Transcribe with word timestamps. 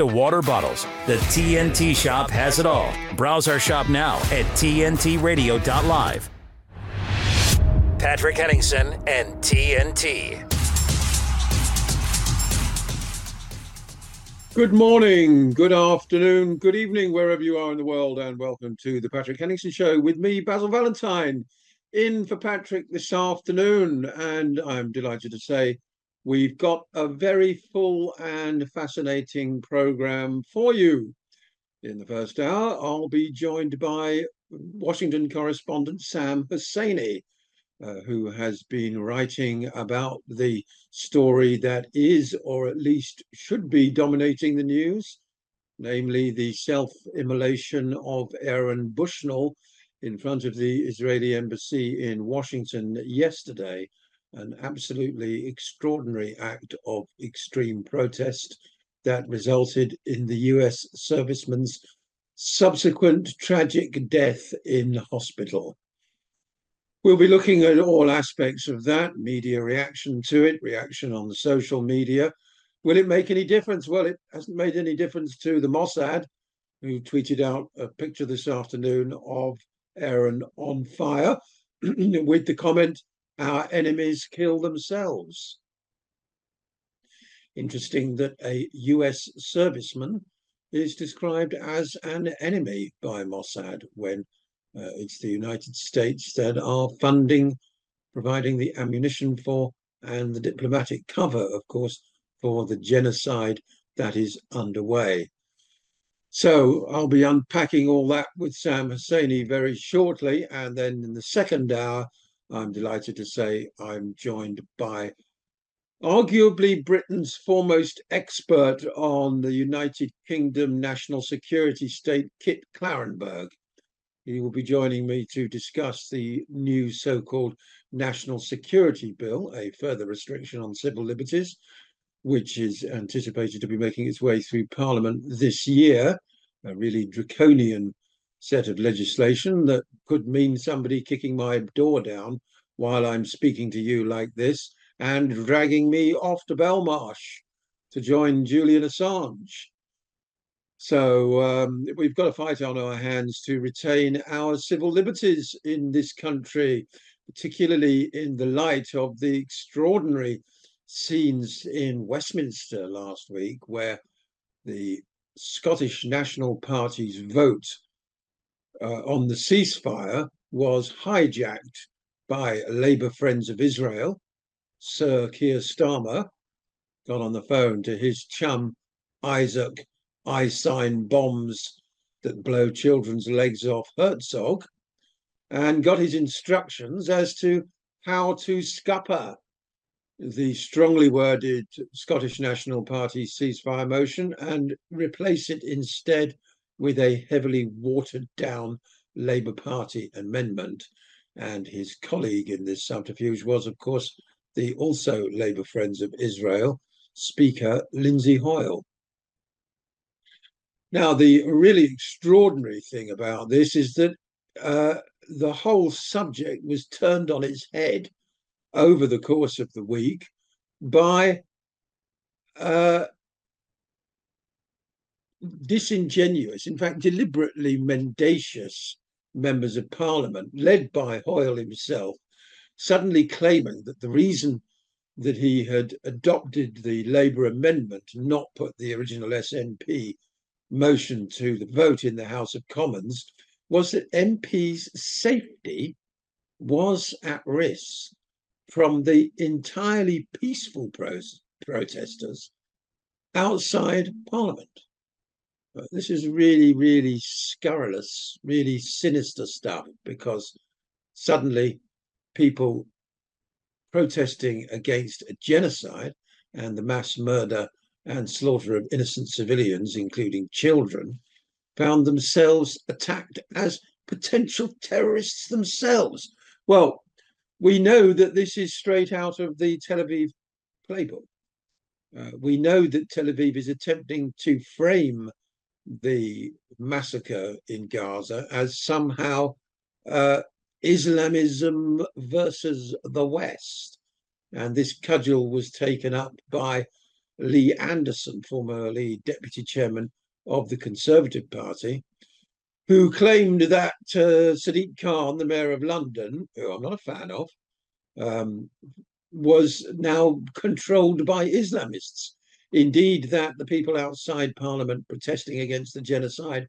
to 0.00 0.06
water 0.06 0.40
bottles, 0.40 0.86
the 1.06 1.16
TNT 1.16 1.96
shop 1.96 2.30
has 2.30 2.58
it 2.58 2.64
all. 2.64 2.90
Browse 3.16 3.48
our 3.48 3.58
shop 3.58 3.88
now 3.88 4.16
at 4.30 4.46
TNTRadio.live. 4.56 6.30
Patrick 7.98 8.36
Henningsen 8.36 8.92
and 9.06 9.36
TNT. 9.36 10.46
Good 14.54 14.72
morning, 14.72 15.50
good 15.52 15.72
afternoon, 15.72 16.56
good 16.56 16.76
evening, 16.76 17.12
wherever 17.12 17.42
you 17.42 17.56
are 17.56 17.72
in 17.72 17.78
the 17.78 17.84
world, 17.84 18.18
and 18.18 18.38
welcome 18.38 18.76
to 18.82 19.00
the 19.00 19.08
Patrick 19.08 19.38
Henningsen 19.38 19.70
Show 19.70 20.00
with 20.00 20.16
me, 20.16 20.40
Basil 20.40 20.68
Valentine, 20.68 21.44
in 21.92 22.24
for 22.24 22.36
Patrick 22.36 22.90
this 22.90 23.12
afternoon. 23.12 24.04
And 24.16 24.60
I'm 24.60 24.92
delighted 24.92 25.32
to 25.32 25.38
say 25.38 25.78
we've 26.24 26.58
got 26.58 26.84
a 26.94 27.08
very 27.08 27.54
full 27.72 28.14
and 28.18 28.70
fascinating 28.72 29.60
program 29.62 30.42
for 30.52 30.74
you. 30.74 31.14
In 31.82 31.98
the 31.98 32.06
first 32.06 32.38
hour, 32.38 32.78
I'll 32.80 33.08
be 33.08 33.32
joined 33.32 33.78
by 33.78 34.24
Washington 34.50 35.30
correspondent 35.30 36.02
Sam 36.02 36.44
Husseini, 36.50 37.22
uh, 37.82 38.00
who 38.00 38.30
has 38.30 38.62
been 38.64 39.00
writing 39.00 39.70
about 39.74 40.22
the 40.28 40.62
story 40.90 41.56
that 41.58 41.86
is, 41.94 42.36
or 42.44 42.68
at 42.68 42.76
least 42.76 43.22
should 43.32 43.70
be, 43.70 43.90
dominating 43.90 44.56
the 44.56 44.62
news, 44.62 45.20
namely 45.78 46.30
the 46.30 46.52
self 46.52 46.92
immolation 47.16 47.94
of 48.04 48.30
Aaron 48.42 48.88
Bushnell 48.88 49.54
in 50.02 50.18
front 50.18 50.44
of 50.44 50.54
the 50.54 50.80
Israeli 50.80 51.34
embassy 51.34 52.02
in 52.04 52.24
Washington 52.24 53.02
yesterday. 53.06 53.88
An 54.32 54.54
absolutely 54.62 55.46
extraordinary 55.46 56.36
act 56.38 56.74
of 56.86 57.06
extreme 57.22 57.82
protest 57.82 58.56
that 59.04 59.28
resulted 59.28 59.96
in 60.06 60.26
the 60.26 60.36
US 60.54 60.86
serviceman's 60.94 61.80
subsequent 62.36 63.34
tragic 63.38 64.08
death 64.08 64.52
in 64.64 64.94
hospital. 65.10 65.76
We'll 67.02 67.16
be 67.16 67.28
looking 67.28 67.64
at 67.64 67.78
all 67.78 68.10
aspects 68.10 68.68
of 68.68 68.84
that 68.84 69.16
media 69.16 69.62
reaction 69.62 70.20
to 70.28 70.44
it, 70.44 70.60
reaction 70.62 71.12
on 71.12 71.28
the 71.28 71.34
social 71.34 71.82
media. 71.82 72.32
Will 72.84 72.98
it 72.98 73.08
make 73.08 73.30
any 73.30 73.44
difference? 73.44 73.88
Well, 73.88 74.06
it 74.06 74.18
hasn't 74.32 74.56
made 74.56 74.76
any 74.76 74.94
difference 74.94 75.38
to 75.38 75.60
the 75.60 75.68
Mossad, 75.68 76.24
who 76.82 77.00
tweeted 77.00 77.40
out 77.40 77.70
a 77.76 77.88
picture 77.88 78.26
this 78.26 78.48
afternoon 78.48 79.14
of 79.26 79.58
Aaron 79.96 80.42
on 80.56 80.84
fire 80.84 81.36
with 81.82 82.46
the 82.46 82.54
comment, 82.54 83.00
Our 83.40 83.66
enemies 83.72 84.28
kill 84.30 84.60
themselves. 84.60 85.58
Interesting 87.56 88.14
that 88.16 88.34
a 88.44 88.68
US 88.72 89.30
serviceman 89.38 90.20
is 90.72 90.94
described 90.94 91.54
as 91.54 91.96
an 92.02 92.34
enemy 92.40 92.92
by 93.00 93.24
Mossad 93.24 93.82
when 93.94 94.26
uh, 94.76 94.92
it's 94.96 95.18
the 95.20 95.30
United 95.30 95.74
States 95.74 96.34
that 96.34 96.58
are 96.58 96.90
funding, 97.00 97.58
providing 98.12 98.58
the 98.58 98.76
ammunition 98.76 99.38
for, 99.38 99.72
and 100.02 100.34
the 100.34 100.40
diplomatic 100.40 101.06
cover, 101.06 101.42
of 101.42 101.66
course, 101.66 102.02
for 102.42 102.66
the 102.66 102.76
genocide 102.76 103.58
that 103.96 104.16
is 104.16 104.38
underway. 104.52 105.30
So 106.28 106.86
I'll 106.90 107.08
be 107.08 107.22
unpacking 107.22 107.88
all 107.88 108.06
that 108.08 108.28
with 108.36 108.52
Sam 108.52 108.90
Husseini 108.90 109.48
very 109.48 109.74
shortly. 109.74 110.46
And 110.50 110.76
then 110.76 111.02
in 111.02 111.14
the 111.14 111.22
second 111.22 111.72
hour, 111.72 112.06
I'm 112.52 112.72
delighted 112.72 113.14
to 113.16 113.24
say 113.24 113.68
I'm 113.78 114.14
joined 114.16 114.60
by 114.76 115.12
arguably 116.02 116.84
Britain's 116.84 117.36
foremost 117.36 118.02
expert 118.10 118.84
on 118.96 119.40
the 119.40 119.52
United 119.52 120.10
Kingdom 120.26 120.80
national 120.80 121.22
security 121.22 121.86
state, 121.86 122.26
Kit 122.40 122.64
Klarenberg. 122.74 123.48
He 124.24 124.40
will 124.40 124.50
be 124.50 124.64
joining 124.64 125.06
me 125.06 125.26
to 125.32 125.46
discuss 125.46 126.08
the 126.08 126.44
new 126.48 126.90
so 126.90 127.22
called 127.22 127.54
National 127.92 128.40
Security 128.40 129.12
Bill, 129.12 129.52
a 129.54 129.70
further 129.72 130.06
restriction 130.06 130.60
on 130.60 130.74
civil 130.74 131.04
liberties, 131.04 131.56
which 132.22 132.58
is 132.58 132.82
anticipated 132.82 133.60
to 133.60 133.68
be 133.68 133.78
making 133.78 134.08
its 134.08 134.20
way 134.20 134.40
through 134.40 134.66
Parliament 134.68 135.22
this 135.38 135.68
year. 135.68 136.18
A 136.64 136.74
really 136.74 137.06
draconian 137.06 137.94
set 138.40 138.68
of 138.68 138.78
legislation 138.78 139.66
that 139.66 139.84
could 140.06 140.26
mean 140.26 140.56
somebody 140.56 141.00
kicking 141.02 141.36
my 141.36 141.58
door 141.74 142.00
down 142.00 142.40
while 142.76 143.06
I'm 143.06 143.24
speaking 143.24 143.70
to 143.72 143.80
you 143.80 144.04
like 144.04 144.30
this 144.34 144.74
and 144.98 145.30
dragging 145.30 145.90
me 145.90 146.14
off 146.14 146.44
to 146.46 146.56
Belmarsh 146.56 147.42
to 147.92 148.00
join 148.00 148.44
Julian 148.46 148.82
Assange. 148.82 149.66
So 150.78 151.42
um, 151.42 151.84
we've 151.96 152.14
got 152.14 152.28
a 152.28 152.32
fight 152.32 152.62
on 152.62 152.78
our 152.78 152.96
hands 152.96 153.42
to 153.42 153.60
retain 153.60 154.22
our 154.26 154.56
civil 154.56 154.90
liberties 154.90 155.54
in 155.64 155.92
this 155.92 156.14
country, 156.14 156.86
particularly 157.26 158.08
in 158.14 158.36
the 158.36 158.46
light 158.46 158.94
of 158.94 159.20
the 159.20 159.36
extraordinary 159.36 160.42
scenes 160.86 161.66
in 161.66 162.06
Westminster 162.06 162.88
last 162.88 163.28
week, 163.28 163.58
where 163.68 164.00
the 164.64 165.00
Scottish 165.36 166.06
National 166.06 166.56
Party's 166.56 167.20
vote 167.20 167.66
uh, 168.82 169.02
on 169.04 169.28
the 169.28 169.34
ceasefire 169.34 170.28
was 170.50 170.92
hijacked 170.92 171.86
by 172.28 172.62
Labour 172.68 173.10
Friends 173.10 173.48
of 173.48 173.60
Israel. 173.60 174.20
Sir 174.78 175.28
Keir 175.28 175.58
Starmer 175.58 176.26
got 177.06 177.20
on 177.20 177.32
the 177.32 177.42
phone 177.42 177.82
to 177.82 177.96
his 177.96 178.24
chum 178.24 178.74
Isaac 179.22 179.84
I 180.26 180.48
sign 180.48 181.06
bombs 181.06 181.80
that 182.22 182.42
blow 182.42 182.70
children's 182.70 183.28
legs 183.28 183.66
off 183.66 183.88
Herzog 183.96 184.64
and 185.50 185.82
got 185.82 185.98
his 185.98 186.14
instructions 186.14 187.08
as 187.08 187.34
to 187.36 187.66
how 188.04 188.34
to 188.34 188.62
scupper 188.62 189.36
the 190.18 190.52
strongly 190.54 191.08
worded 191.08 191.66
Scottish 191.94 192.40
National 192.40 192.82
Party 192.82 193.24
ceasefire 193.24 193.88
motion 193.88 194.34
and 194.38 194.76
replace 194.90 195.48
it 195.48 195.64
instead 195.64 196.36
with 196.80 196.98
a 196.98 197.26
heavily 197.28 197.70
watered 197.76 198.26
down 198.38 198.80
Labour 199.14 199.52
Party 199.52 200.10
amendment. 200.14 200.82
And 201.36 201.66
his 201.66 201.94
colleague 202.02 202.48
in 202.48 202.64
this 202.64 202.86
subterfuge 202.86 203.44
was, 203.44 203.66
of 203.66 203.76
course, 203.78 204.18
the 204.56 204.74
also 204.76 205.28
Labour 205.28 205.62
Friends 205.62 206.00
of 206.00 206.12
Israel 206.18 206.80
Speaker 207.12 207.84
Lindsay 207.92 208.36
Hoyle. 208.36 208.82
Now, 210.90 211.12
the 211.12 211.44
really 211.46 211.84
extraordinary 211.84 212.80
thing 212.80 213.10
about 213.10 213.50
this 213.50 213.76
is 213.76 213.92
that 213.94 214.14
uh, 214.60 214.94
the 215.28 215.52
whole 215.52 215.90
subject 215.90 216.64
was 216.64 216.86
turned 216.86 217.30
on 217.30 217.44
its 217.44 217.68
head 217.74 218.08
over 218.72 219.06
the 219.06 219.18
course 219.18 219.58
of 219.58 219.70
the 219.74 219.84
week 219.84 220.26
by 220.80 221.42
uh, 222.58 223.04
disingenuous, 225.62 226.66
in 226.66 226.76
fact, 226.76 227.00
deliberately 227.00 227.76
mendacious 227.78 228.96
members 229.34 229.76
of 229.76 229.90
parliament, 229.90 230.50
led 230.52 230.92
by 230.92 231.20
Hoyle 231.20 231.56
himself, 231.56 232.16
suddenly 232.76 233.24
claiming 233.26 233.82
that 233.84 234.00
the 234.00 234.10
reason 234.10 234.60
that 235.16 235.36
he 235.36 235.64
had 235.64 235.96
adopted 236.04 236.82
the 236.82 237.04
Labour 237.04 237.46
amendment, 237.46 238.10
and 238.14 238.26
not 238.26 238.54
put 238.54 238.76
the 238.76 238.92
original 238.94 239.30
SNP 239.30 240.16
motion 240.70 241.28
to 241.28 241.58
the 241.58 241.66
vote 241.66 242.04
in 242.04 242.16
the 242.16 242.24
House 242.24 242.54
of 242.54 242.66
Commons 242.68 243.26
was 243.68 243.92
that 243.92 244.10
MPs' 244.12 244.88
safety 244.94 245.96
was 246.58 247.14
at 247.22 247.42
risk 247.46 248.12
from 248.70 249.02
the 249.02 249.32
entirely 249.38 250.28
peaceful 250.40 250.90
protesters 251.64 252.50
outside 253.34 254.12
Parliament. 254.30 254.68
But 255.74 255.86
this 255.92 256.10
is 256.10 256.26
really, 256.26 256.74
really 256.74 257.20
scurrilous, 257.20 258.36
really 258.42 258.78
sinister 258.78 259.46
stuff 259.46 259.86
because 260.04 260.58
suddenly 261.14 261.78
people 262.34 262.86
protesting 263.92 264.66
against 264.70 265.22
a 265.22 265.36
genocide 265.40 266.12
and 266.54 266.76
the 266.76 266.82
mass 266.82 267.18
murder 267.18 267.68
and 268.04 268.28
slaughter 268.28 268.76
of 268.76 268.88
innocent 268.90 269.28
civilians, 269.28 269.94
including 269.94 270.48
children, 270.50 271.20
found 271.76 272.04
themselves 272.04 272.78
attacked 272.88 273.38
as 273.54 273.80
potential 274.08 274.74
terrorists 274.82 275.48
themselves. 275.48 276.34
Well, 276.66 277.04
we 277.60 277.78
know 277.78 278.12
that 278.12 278.34
this 278.34 278.58
is 278.58 278.74
straight 278.74 279.12
out 279.12 279.38
of 279.38 279.58
the 279.58 279.78
Tel 279.78 279.98
Aviv 279.98 280.30
playbook. 280.88 281.26
Uh, 282.16 282.32
we 282.40 282.56
know 282.56 282.86
that 282.86 283.08
Tel 283.08 283.26
Aviv 283.26 283.56
is 283.56 283.68
attempting 283.68 284.34
to 284.38 284.58
frame 284.76 285.30
the 286.02 286.52
massacre 286.78 287.56
in 287.68 287.88
Gaza 287.88 288.46
as 288.50 288.80
somehow 288.80 289.54
uh, 290.08 290.42
Islamism 290.82 292.04
versus 292.16 292.94
the 293.04 293.26
West. 293.26 293.98
And 294.52 294.74
this 294.74 294.98
cudgel 294.98 295.50
was 295.50 295.70
taken 295.70 296.14
up 296.14 296.32
by 296.48 296.86
Lee 297.38 297.74
Anderson, 297.74 298.42
formerly 298.42 299.20
deputy 299.24 299.62
chairman 299.62 300.10
of 300.46 300.68
the 300.68 300.76
Conservative 300.76 301.50
Party, 301.50 302.04
who 302.88 303.10
claimed 303.10 303.62
that 303.62 303.94
uh, 304.14 304.54
Sadiq 304.54 304.98
Khan, 305.00 305.36
the 305.36 305.44
mayor 305.44 305.72
of 305.72 305.82
London, 305.82 306.48
who 306.56 306.72
I'm 306.72 306.82
not 306.82 306.94
a 306.94 306.98
fan 306.98 307.30
of, 307.30 307.48
um, 308.20 308.68
was 309.32 309.86
now 309.94 310.40
controlled 310.54 311.24
by 311.24 311.48
Islamists. 311.48 312.32
Indeed, 312.72 313.30
that 313.30 313.58
the 313.58 313.64
people 313.64 313.96
outside 313.96 314.54
Parliament 314.54 315.08
protesting 315.08 315.60
against 315.60 315.92
the 315.92 316.00
genocide 316.00 316.68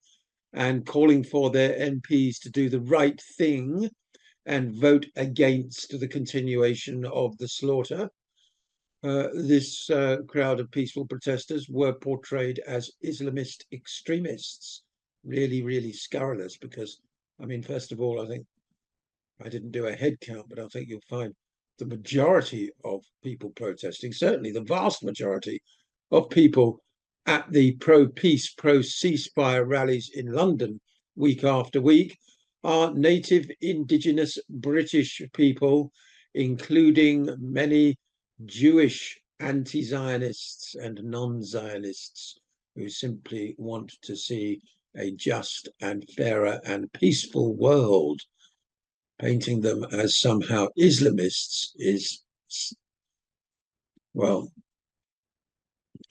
and 0.53 0.85
calling 0.85 1.23
for 1.23 1.51
their 1.51 1.73
MPs 1.73 2.39
to 2.41 2.49
do 2.49 2.69
the 2.69 2.81
right 2.81 3.21
thing 3.37 3.89
and 4.45 4.73
vote 4.73 5.05
against 5.15 5.99
the 5.99 6.07
continuation 6.07 7.05
of 7.05 7.37
the 7.37 7.47
slaughter. 7.47 8.09
Uh, 9.03 9.27
this 9.33 9.89
uh, 9.89 10.17
crowd 10.27 10.59
of 10.59 10.71
peaceful 10.71 11.05
protesters 11.05 11.69
were 11.69 11.93
portrayed 11.93 12.59
as 12.67 12.91
Islamist 13.03 13.63
extremists. 13.71 14.83
Really, 15.23 15.61
really 15.61 15.93
scurrilous 15.93 16.57
because, 16.57 16.99
I 17.39 17.45
mean, 17.45 17.61
first 17.61 17.91
of 17.91 18.01
all, 18.01 18.21
I 18.21 18.27
think 18.27 18.45
I 19.39 19.49
didn't 19.49 19.71
do 19.71 19.85
a 19.85 19.95
head 19.95 20.19
count, 20.19 20.47
but 20.49 20.59
I 20.59 20.67
think 20.67 20.89
you'll 20.89 21.01
find 21.07 21.33
the 21.77 21.85
majority 21.85 22.71
of 22.83 23.03
people 23.23 23.51
protesting, 23.51 24.13
certainly 24.13 24.51
the 24.51 24.61
vast 24.61 25.03
majority 25.03 25.61
of 26.11 26.29
people 26.29 26.81
at 27.25 27.51
the 27.51 27.71
pro 27.73 28.07
peace, 28.07 28.49
pro 28.53 28.79
ceasefire 28.79 29.67
rallies 29.67 30.11
in 30.13 30.31
London 30.31 30.79
week 31.15 31.43
after 31.43 31.81
week 31.81 32.17
are 32.63 32.93
native 32.93 33.49
indigenous 33.61 34.37
British 34.49 35.21
people, 35.33 35.91
including 36.33 37.29
many 37.39 37.97
Jewish 38.45 39.19
anti 39.39 39.81
Zionists 39.83 40.75
and 40.75 41.03
non 41.03 41.43
Zionists 41.43 42.37
who 42.75 42.89
simply 42.89 43.55
want 43.57 43.91
to 44.03 44.15
see 44.15 44.61
a 44.95 45.11
just 45.11 45.69
and 45.81 46.07
fairer 46.11 46.59
and 46.65 46.91
peaceful 46.93 47.55
world. 47.55 48.21
Painting 49.19 49.61
them 49.61 49.85
as 49.91 50.17
somehow 50.17 50.67
Islamists 50.79 51.69
is, 51.75 52.23
well, 54.15 54.51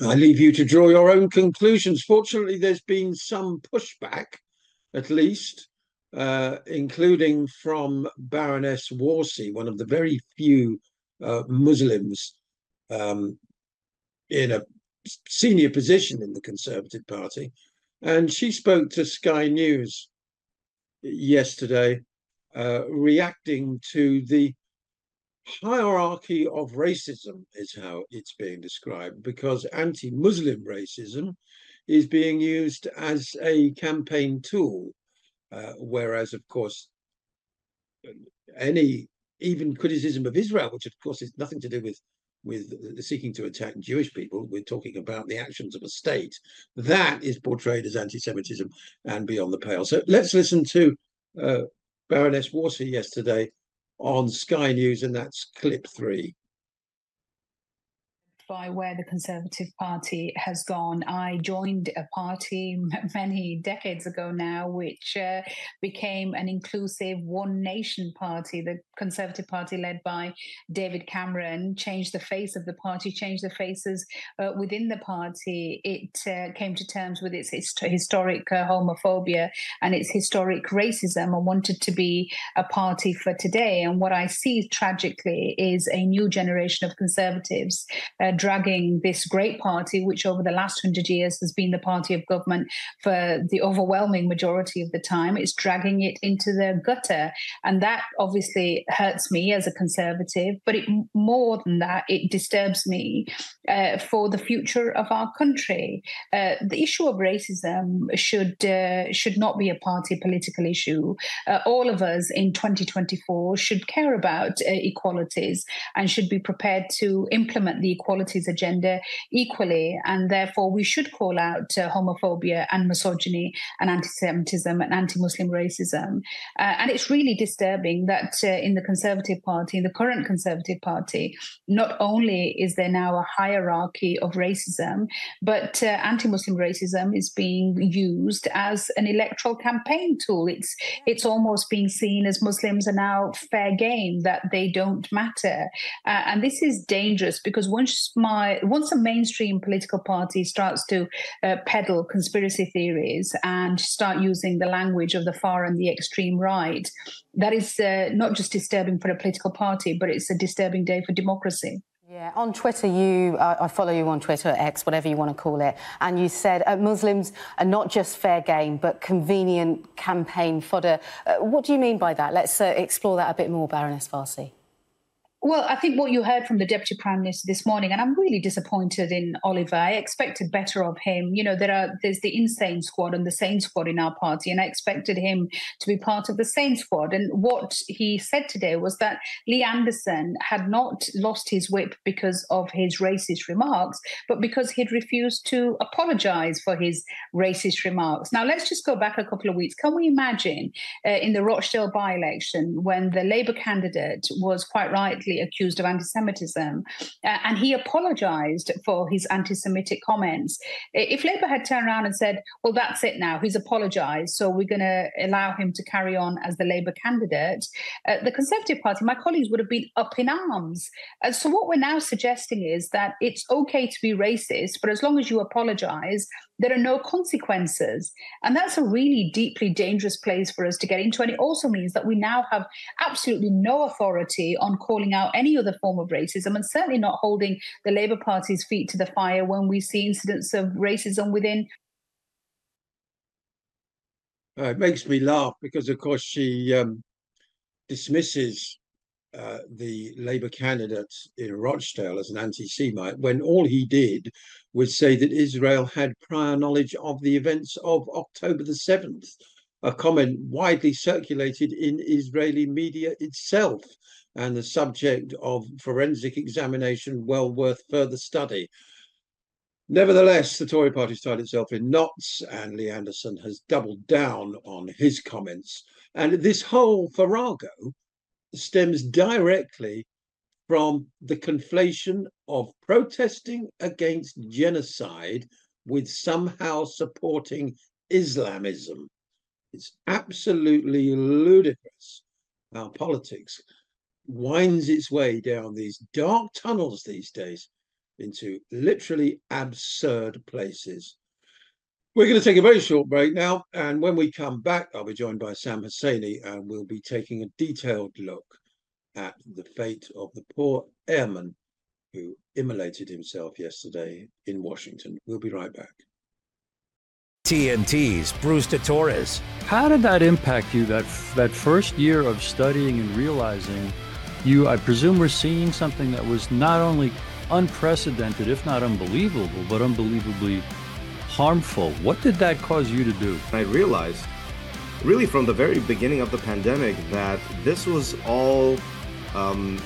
I 0.02 0.14
leave 0.14 0.40
you 0.40 0.50
to 0.52 0.64
draw 0.64 0.88
your 0.88 1.10
own 1.10 1.28
conclusions. 1.28 2.02
Fortunately, 2.02 2.56
there's 2.56 2.80
been 2.80 3.14
some 3.14 3.60
pushback, 3.60 4.26
at 4.94 5.10
least, 5.10 5.68
uh, 6.16 6.56
including 6.66 7.46
from 7.62 8.08
Baroness 8.16 8.88
Warsi, 8.90 9.52
one 9.52 9.68
of 9.68 9.76
the 9.76 9.84
very 9.84 10.18
few 10.38 10.80
uh, 11.22 11.42
Muslims 11.48 12.34
um, 12.88 13.38
in 14.30 14.52
a 14.52 14.62
senior 15.28 15.68
position 15.68 16.22
in 16.22 16.32
the 16.32 16.40
Conservative 16.40 17.06
Party. 17.06 17.52
And 18.00 18.32
she 18.32 18.52
spoke 18.52 18.88
to 18.90 19.04
Sky 19.04 19.48
News 19.48 20.08
yesterday, 21.02 22.00
uh, 22.56 22.88
reacting 22.88 23.80
to 23.92 24.22
the 24.22 24.54
hierarchy 25.62 26.46
of 26.46 26.72
racism 26.72 27.44
is 27.54 27.74
how 27.74 28.04
it's 28.10 28.34
being 28.34 28.60
described 28.60 29.22
because 29.22 29.64
anti-Muslim 29.66 30.64
racism 30.64 31.34
is 31.88 32.06
being 32.06 32.40
used 32.40 32.86
as 32.96 33.34
a 33.42 33.70
campaign 33.72 34.40
tool, 34.42 34.90
uh, 35.52 35.72
whereas, 35.78 36.34
of 36.34 36.46
course, 36.48 36.88
any 38.56 39.08
even 39.40 39.74
criticism 39.74 40.26
of 40.26 40.36
Israel, 40.36 40.70
which 40.72 40.86
of 40.86 40.92
course 41.02 41.22
is 41.22 41.32
nothing 41.36 41.60
to 41.60 41.68
do 41.68 41.80
with 41.80 42.00
with 42.42 42.72
seeking 43.02 43.34
to 43.34 43.44
attack 43.44 43.78
Jewish 43.78 44.14
people, 44.14 44.46
we're 44.46 44.62
talking 44.62 44.96
about 44.96 45.28
the 45.28 45.36
actions 45.36 45.76
of 45.76 45.82
a 45.82 45.88
state. 45.88 46.34
That 46.74 47.22
is 47.22 47.38
portrayed 47.38 47.84
as 47.84 47.96
anti-Semitism 47.96 48.66
and 49.04 49.26
beyond 49.26 49.52
the 49.52 49.58
pale. 49.58 49.84
So 49.84 50.00
let's 50.06 50.32
listen 50.32 50.64
to 50.64 50.96
uh, 51.38 51.62
Baroness 52.08 52.48
Warsi 52.48 52.90
yesterday 52.90 53.50
on 54.00 54.28
Sky 54.28 54.72
News, 54.72 55.02
and 55.02 55.14
that's 55.14 55.50
clip 55.56 55.86
three 55.96 56.34
by 58.50 58.68
where 58.68 58.96
the 58.96 59.04
Conservative 59.04 59.68
Party 59.78 60.32
has 60.34 60.64
gone. 60.64 61.04
I 61.04 61.38
joined 61.40 61.88
a 61.96 62.02
party 62.12 62.82
many 63.14 63.60
decades 63.62 64.06
ago 64.06 64.32
now, 64.32 64.68
which 64.68 65.16
uh, 65.16 65.42
became 65.80 66.34
an 66.34 66.48
inclusive 66.48 67.20
One 67.20 67.62
Nation 67.62 68.12
party. 68.18 68.60
The 68.60 68.80
Conservative 68.98 69.46
Party, 69.46 69.76
led 69.76 70.00
by 70.04 70.34
David 70.72 71.06
Cameron, 71.06 71.76
changed 71.76 72.12
the 72.12 72.18
face 72.18 72.56
of 72.56 72.64
the 72.66 72.72
party, 72.72 73.12
changed 73.12 73.44
the 73.44 73.50
faces 73.50 74.04
uh, 74.40 74.50
within 74.58 74.88
the 74.88 74.98
party. 74.98 75.80
It 75.84 76.18
uh, 76.26 76.52
came 76.58 76.74
to 76.74 76.84
terms 76.84 77.22
with 77.22 77.32
its 77.32 77.50
hist- 77.50 77.78
historic 77.78 78.50
uh, 78.50 78.66
homophobia 78.66 79.50
and 79.80 79.94
its 79.94 80.10
historic 80.10 80.66
racism 80.70 81.36
and 81.36 81.46
wanted 81.46 81.80
to 81.82 81.92
be 81.92 82.32
a 82.56 82.64
party 82.64 83.12
for 83.12 83.32
today. 83.32 83.82
And 83.82 84.00
what 84.00 84.12
I 84.12 84.26
see 84.26 84.66
tragically 84.66 85.54
is 85.56 85.88
a 85.92 86.04
new 86.04 86.28
generation 86.28 86.90
of 86.90 86.96
conservatives 86.96 87.86
uh, 88.20 88.32
dragging 88.40 89.00
this 89.04 89.26
great 89.26 89.58
party, 89.60 90.02
which 90.02 90.24
over 90.24 90.42
the 90.42 90.50
last 90.50 90.80
hundred 90.82 91.08
years 91.08 91.38
has 91.40 91.52
been 91.52 91.70
the 91.70 91.78
party 91.78 92.14
of 92.14 92.24
government 92.26 92.68
for 93.02 93.38
the 93.50 93.60
overwhelming 93.60 94.28
majority 94.28 94.80
of 94.80 94.90
the 94.92 94.98
time, 94.98 95.36
it's 95.36 95.52
dragging 95.52 96.00
it 96.00 96.18
into 96.22 96.52
the 96.52 96.80
gutter. 96.84 97.32
And 97.64 97.82
that 97.82 98.02
obviously 98.18 98.84
hurts 98.88 99.30
me 99.30 99.52
as 99.52 99.66
a 99.66 99.72
conservative, 99.72 100.56
but 100.64 100.74
it, 100.74 100.88
more 101.14 101.60
than 101.64 101.80
that, 101.80 102.04
it 102.08 102.30
disturbs 102.30 102.86
me 102.86 103.26
uh, 103.68 103.98
for 103.98 104.30
the 104.30 104.38
future 104.38 104.90
of 104.90 105.06
our 105.10 105.30
country. 105.36 106.02
Uh, 106.32 106.54
the 106.66 106.82
issue 106.82 107.06
of 107.06 107.16
racism 107.16 108.08
should 108.14 108.64
uh, 108.64 109.12
should 109.12 109.36
not 109.36 109.58
be 109.58 109.68
a 109.68 109.74
party 109.74 110.18
political 110.20 110.64
issue. 110.64 111.14
Uh, 111.46 111.58
all 111.66 111.90
of 111.90 112.00
us 112.00 112.30
in 112.30 112.52
2024 112.52 113.56
should 113.56 113.86
care 113.86 114.14
about 114.14 114.52
uh, 114.62 114.72
equalities 114.72 115.64
and 115.96 116.10
should 116.10 116.28
be 116.28 116.38
prepared 116.38 116.84
to 116.90 117.28
implement 117.30 117.80
the 117.80 117.92
equality 117.92 118.29
agenda 118.48 119.00
equally. 119.32 119.98
And 120.04 120.30
therefore, 120.30 120.70
we 120.70 120.84
should 120.84 121.12
call 121.12 121.38
out 121.38 121.76
uh, 121.76 121.90
homophobia 121.90 122.66
and 122.70 122.88
misogyny 122.88 123.52
and 123.80 123.90
anti 123.90 124.08
Semitism 124.08 124.80
and 124.80 124.92
anti 124.92 125.20
Muslim 125.20 125.48
racism. 125.48 126.20
Uh, 126.58 126.74
and 126.78 126.90
it's 126.90 127.10
really 127.10 127.34
disturbing 127.34 128.06
that 128.06 128.34
uh, 128.44 128.48
in 128.48 128.74
the 128.74 128.82
Conservative 128.82 129.42
Party, 129.42 129.78
in 129.78 129.84
the 129.84 129.90
current 129.90 130.26
Conservative 130.26 130.80
Party, 130.82 131.34
not 131.68 131.96
only 132.00 132.54
is 132.58 132.74
there 132.76 132.90
now 132.90 133.16
a 133.16 133.26
hierarchy 133.36 134.18
of 134.20 134.32
racism, 134.32 135.06
but 135.42 135.82
uh, 135.82 135.86
anti 135.86 136.28
Muslim 136.28 136.56
racism 136.56 137.16
is 137.16 137.30
being 137.30 137.76
used 137.80 138.48
as 138.54 138.90
an 138.96 139.06
electoral 139.06 139.56
campaign 139.56 140.18
tool. 140.24 140.46
It's, 140.46 140.74
it's 141.06 141.24
almost 141.24 141.70
being 141.70 141.88
seen 141.88 142.26
as 142.26 142.42
Muslims 142.42 142.86
are 142.88 142.92
now 142.92 143.32
fair 143.50 143.74
game, 143.76 144.20
that 144.20 144.42
they 144.52 144.70
don't 144.70 145.10
matter. 145.12 145.68
Uh, 146.06 146.22
and 146.26 146.42
this 146.42 146.62
is 146.62 146.84
dangerous 146.86 147.40
because 147.42 147.68
once 147.68 148.12
my 148.20 148.60
once 148.62 148.92
a 148.92 148.96
mainstream 148.96 149.60
political 149.60 149.98
party 149.98 150.44
starts 150.44 150.84
to 150.86 151.08
uh, 151.42 151.56
peddle 151.66 152.04
conspiracy 152.04 152.66
theories 152.66 153.34
and 153.42 153.80
start 153.80 154.20
using 154.20 154.58
the 154.58 154.66
language 154.66 155.14
of 155.14 155.24
the 155.24 155.32
far 155.32 155.64
and 155.64 155.78
the 155.78 155.88
extreme 155.88 156.38
right, 156.38 156.90
that 157.34 157.52
is 157.52 157.78
uh, 157.80 158.10
not 158.12 158.34
just 158.34 158.52
disturbing 158.52 158.98
for 158.98 159.10
a 159.10 159.16
political 159.16 159.50
party, 159.50 159.96
but 159.98 160.10
it's 160.10 160.30
a 160.30 160.36
disturbing 160.36 160.84
day 160.84 161.02
for 161.06 161.12
democracy. 161.12 161.82
Yeah, 162.10 162.32
on 162.34 162.52
Twitter, 162.52 162.88
you 162.88 163.36
uh, 163.36 163.56
I 163.60 163.68
follow 163.68 163.92
you 163.92 164.08
on 164.08 164.18
Twitter, 164.18 164.52
X, 164.58 164.84
whatever 164.84 165.06
you 165.08 165.16
want 165.16 165.30
to 165.30 165.40
call 165.40 165.60
it, 165.60 165.76
and 166.00 166.18
you 166.18 166.28
said 166.28 166.64
uh, 166.66 166.76
Muslims 166.76 167.32
are 167.58 167.64
not 167.64 167.88
just 167.88 168.18
fair 168.18 168.40
game, 168.40 168.78
but 168.78 169.00
convenient 169.00 169.94
campaign 169.94 170.60
fodder. 170.60 170.98
Uh, 171.24 171.36
what 171.36 171.64
do 171.64 171.72
you 171.72 171.78
mean 171.78 171.98
by 171.98 172.12
that? 172.14 172.34
Let's 172.34 172.60
uh, 172.60 172.74
explore 172.76 173.16
that 173.18 173.30
a 173.30 173.34
bit 173.34 173.48
more, 173.48 173.68
Baroness 173.68 174.08
Warsi. 174.08 174.50
Well, 175.42 175.64
I 175.66 175.76
think 175.76 175.98
what 175.98 176.10
you 176.10 176.22
heard 176.22 176.46
from 176.46 176.58
the 176.58 176.66
Deputy 176.66 176.96
Prime 176.98 177.22
Minister 177.22 177.46
this 177.46 177.64
morning, 177.64 177.92
and 177.92 178.00
I'm 178.00 178.18
really 178.18 178.40
disappointed 178.40 179.10
in 179.10 179.36
Oliver. 179.42 179.74
I 179.74 179.92
expected 179.92 180.52
better 180.52 180.84
of 180.84 180.98
him. 181.02 181.30
You 181.32 181.42
know, 181.42 181.56
there 181.56 181.72
are 181.72 181.98
there's 182.02 182.20
the 182.20 182.36
insane 182.36 182.82
squad 182.82 183.14
and 183.14 183.26
the 183.26 183.30
sane 183.30 183.58
squad 183.60 183.88
in 183.88 183.98
our 183.98 184.14
party, 184.16 184.50
and 184.50 184.60
I 184.60 184.64
expected 184.64 185.16
him 185.16 185.48
to 185.78 185.86
be 185.86 185.96
part 185.96 186.28
of 186.28 186.36
the 186.36 186.44
sane 186.44 186.76
squad. 186.76 187.14
And 187.14 187.30
what 187.32 187.80
he 187.88 188.18
said 188.18 188.50
today 188.50 188.76
was 188.76 188.98
that 188.98 189.20
Lee 189.48 189.62
Anderson 189.62 190.34
had 190.42 190.68
not 190.68 191.08
lost 191.14 191.48
his 191.48 191.70
whip 191.70 191.94
because 192.04 192.46
of 192.50 192.70
his 192.74 192.98
racist 192.98 193.48
remarks, 193.48 193.98
but 194.28 194.42
because 194.42 194.70
he'd 194.70 194.92
refused 194.92 195.46
to 195.46 195.78
apologise 195.80 196.60
for 196.60 196.76
his 196.76 197.02
racist 197.34 197.84
remarks. 197.86 198.30
Now, 198.30 198.44
let's 198.44 198.68
just 198.68 198.84
go 198.84 198.94
back 198.94 199.16
a 199.16 199.24
couple 199.24 199.48
of 199.48 199.56
weeks. 199.56 199.74
Can 199.74 199.96
we 199.96 200.06
imagine 200.06 200.70
uh, 201.06 201.12
in 201.12 201.32
the 201.32 201.42
Rochdale 201.42 201.90
by-election 201.90 202.82
when 202.82 203.12
the 203.12 203.24
Labour 203.24 203.54
candidate 203.54 204.26
was 204.38 204.64
quite 204.64 204.92
rightly 204.92 205.29
accused 205.38 205.78
of 205.78 205.86
anti 205.86 206.04
Semitism. 206.04 206.82
Uh, 207.24 207.38
and 207.44 207.58
he 207.58 207.72
apologized 207.72 208.72
for 208.84 209.08
his 209.08 209.26
anti 209.26 209.54
Semitic 209.54 210.00
comments. 210.04 210.58
If 210.92 211.22
Labour 211.22 211.46
had 211.46 211.64
turned 211.64 211.86
around 211.86 212.06
and 212.06 212.16
said, 212.16 212.42
well, 212.64 212.72
that's 212.72 213.04
it 213.04 213.18
now, 213.18 213.38
he's 213.38 213.54
apologized, 213.54 214.34
so 214.34 214.48
we're 214.48 214.66
going 214.66 214.80
to 214.80 215.08
allow 215.20 215.54
him 215.54 215.72
to 215.74 215.84
carry 215.84 216.16
on 216.16 216.36
as 216.44 216.56
the 216.56 216.64
Labour 216.64 216.92
candidate, 217.04 217.66
uh, 218.08 218.16
the 218.24 218.32
Conservative 218.32 218.78
Party, 218.82 219.04
my 219.04 219.14
colleagues 219.14 219.48
would 219.50 219.60
have 219.60 219.68
been 219.68 219.86
up 219.96 220.18
in 220.18 220.28
arms. 220.28 220.88
Uh, 221.24 221.32
so 221.32 221.48
what 221.48 221.68
we're 221.68 221.76
now 221.76 221.98
suggesting 221.98 222.62
is 222.62 222.88
that 222.90 223.14
it's 223.20 223.44
okay 223.50 223.86
to 223.86 223.96
be 224.02 224.12
racist, 224.12 224.78
but 224.80 224.90
as 224.90 225.02
long 225.02 225.18
as 225.18 225.30
you 225.30 225.40
apologize, 225.40 226.26
there 226.60 226.74
are 226.74 226.78
no 226.78 226.98
consequences. 226.98 228.12
And 228.44 228.54
that's 228.54 228.76
a 228.76 228.84
really 228.84 229.30
deeply 229.32 229.70
dangerous 229.70 230.16
place 230.16 230.50
for 230.50 230.66
us 230.66 230.76
to 230.78 230.86
get 230.86 231.00
into. 231.00 231.22
And 231.22 231.30
it 231.30 231.38
also 231.38 231.68
means 231.68 231.94
that 231.94 232.06
we 232.06 232.14
now 232.14 232.44
have 232.50 232.66
absolutely 233.00 233.48
no 233.50 233.84
authority 233.84 234.56
on 234.58 234.76
calling 234.76 235.14
out 235.14 235.30
any 235.34 235.56
other 235.56 235.76
form 235.80 235.98
of 235.98 236.08
racism 236.08 236.54
and 236.54 236.64
certainly 236.64 236.98
not 236.98 237.18
holding 237.20 237.58
the 237.84 237.90
Labour 237.90 238.18
Party's 238.18 238.64
feet 238.64 238.90
to 238.90 238.98
the 238.98 239.06
fire 239.06 239.44
when 239.44 239.68
we 239.68 239.80
see 239.80 240.06
incidents 240.06 240.52
of 240.52 240.66
racism 240.68 241.32
within. 241.32 241.66
Uh, 244.58 244.64
it 244.64 244.78
makes 244.78 245.06
me 245.06 245.18
laugh 245.18 245.54
because, 245.62 245.88
of 245.88 245.98
course, 245.98 246.22
she 246.22 246.74
um, 246.74 247.02
dismisses 247.88 248.78
uh, 249.32 249.58
the 249.76 250.12
Labour 250.16 250.48
candidate 250.48 251.14
in 251.38 251.54
Rochdale 251.54 252.18
as 252.18 252.30
an 252.30 252.36
anti 252.36 252.66
Semite 252.66 253.18
when 253.18 253.40
all 253.40 253.64
he 253.64 253.84
did 253.86 254.30
was 254.72 254.96
say 254.96 255.16
that 255.16 255.32
Israel 255.32 255.84
had 255.84 256.18
prior 256.20 256.56
knowledge 256.56 256.94
of 256.96 257.20
the 257.22 257.36
events 257.36 257.76
of 257.84 258.08
October 258.08 258.64
the 258.64 258.72
7th, 258.72 259.26
a 259.82 259.92
comment 259.92 260.38
widely 260.40 260.92
circulated 260.92 261.72
in 261.72 262.00
Israeli 262.00 262.66
media 262.66 263.14
itself 263.20 263.82
and 264.36 264.56
the 264.56 264.62
subject 264.62 265.34
of 265.40 265.64
forensic 265.80 266.36
examination 266.36 267.26
well 267.26 267.52
worth 267.52 267.82
further 267.90 268.16
study. 268.16 268.68
Nevertheless, 269.88 270.56
the 270.58 270.66
Tory 270.66 270.92
party 270.92 271.16
tied 271.16 271.40
itself 271.40 271.72
in 271.72 271.90
knots, 271.90 272.42
and 272.48 272.76
Lee 272.76 272.90
Anderson 272.90 273.36
has 273.38 273.60
doubled 273.68 274.06
down 274.06 274.54
on 274.64 274.88
his 274.98 275.20
comments. 275.20 275.84
And 276.14 276.34
this 276.34 276.62
whole 276.62 277.10
farrago 277.10 277.68
stems 278.54 279.02
directly 279.02 280.06
from 280.68 281.06
the 281.20 281.36
conflation 281.36 282.24
of 282.48 282.70
protesting 282.86 283.68
against 283.80 284.38
genocide 284.48 285.48
with 285.86 286.08
somehow 286.08 286.84
supporting 286.84 287.76
Islamism. 288.08 289.08
It's 289.72 289.92
absolutely 290.06 291.14
ludicrous 291.14 292.22
how 292.72 292.88
politics 292.90 293.60
winds 294.26 294.88
its 294.88 295.10
way 295.10 295.40
down 295.40 295.74
these 295.74 295.98
dark 296.12 296.52
tunnels 296.54 297.02
these 297.02 297.30
days 297.30 297.68
into 298.18 298.60
literally 298.70 299.40
absurd 299.50 300.44
places. 300.46 301.16
We're 302.16 302.26
going 302.26 302.40
to 302.40 302.44
take 302.44 302.56
a 302.56 302.62
very 302.62 302.80
short 302.80 303.08
break 303.08 303.34
now, 303.34 303.66
and 303.72 304.02
when 304.02 304.16
we 304.16 304.32
come 304.32 304.60
back, 304.60 304.88
I'll 304.94 305.04
be 305.04 305.14
joined 305.14 305.38
by 305.38 305.52
Sam 305.52 305.82
Husseini, 305.82 306.44
and 306.44 306.66
we'll 306.66 306.84
be 306.84 307.00
taking 307.00 307.44
a 307.44 307.46
detailed 307.56 308.18
look 308.18 308.44
at 309.14 309.34
the 309.54 309.62
fate 309.76 310.10
of 310.16 310.30
the 310.34 310.42
poor 310.56 310.86
airman 311.06 311.54
who 312.12 312.36
immolated 312.56 313.08
himself 313.08 313.60
yesterday 313.60 314.26
in 314.48 314.60
Washington. 314.60 315.18
We'll 315.26 315.38
be 315.38 315.50
right 315.50 315.72
back. 315.72 315.92
TNT's 317.46 318.32
Bruce 318.40 318.66
de 318.66 318.80
Torres. 318.80 319.40
How 319.66 319.88
did 319.88 320.02
that 320.02 320.20
impact 320.20 320.74
you? 320.74 320.86
That 320.86 321.04
that 321.36 321.52
first 321.52 321.96
year 321.96 322.22
of 322.22 322.42
studying 322.42 322.98
and 322.98 323.16
realizing, 323.16 323.92
you 324.44 324.66
I 324.66 324.78
presume 324.78 325.18
were 325.20 325.28
seeing 325.28 325.70
something 325.70 326.10
that 326.10 326.26
was 326.26 326.50
not 326.50 326.80
only 326.80 327.12
unprecedented, 327.52 328.48
if 328.48 328.66
not 328.66 328.82
unbelievable, 328.82 329.64
but 329.68 329.80
unbelievably 329.80 330.60
harmful. 331.40 331.90
What 332.06 332.20
did 332.20 332.34
that 332.34 332.58
cause 332.58 332.90
you 332.90 333.02
to 333.02 333.14
do? 333.14 333.40
I 333.54 333.60
realized, 333.60 334.26
really 335.02 335.24
from 335.24 335.46
the 335.46 335.54
very 335.54 335.80
beginning 335.80 336.20
of 336.20 336.30
the 336.30 336.36
pandemic, 336.36 336.96
that 337.12 337.40
this 337.64 337.86
was 337.86 338.14
all 338.26 338.76
um, 339.34 339.80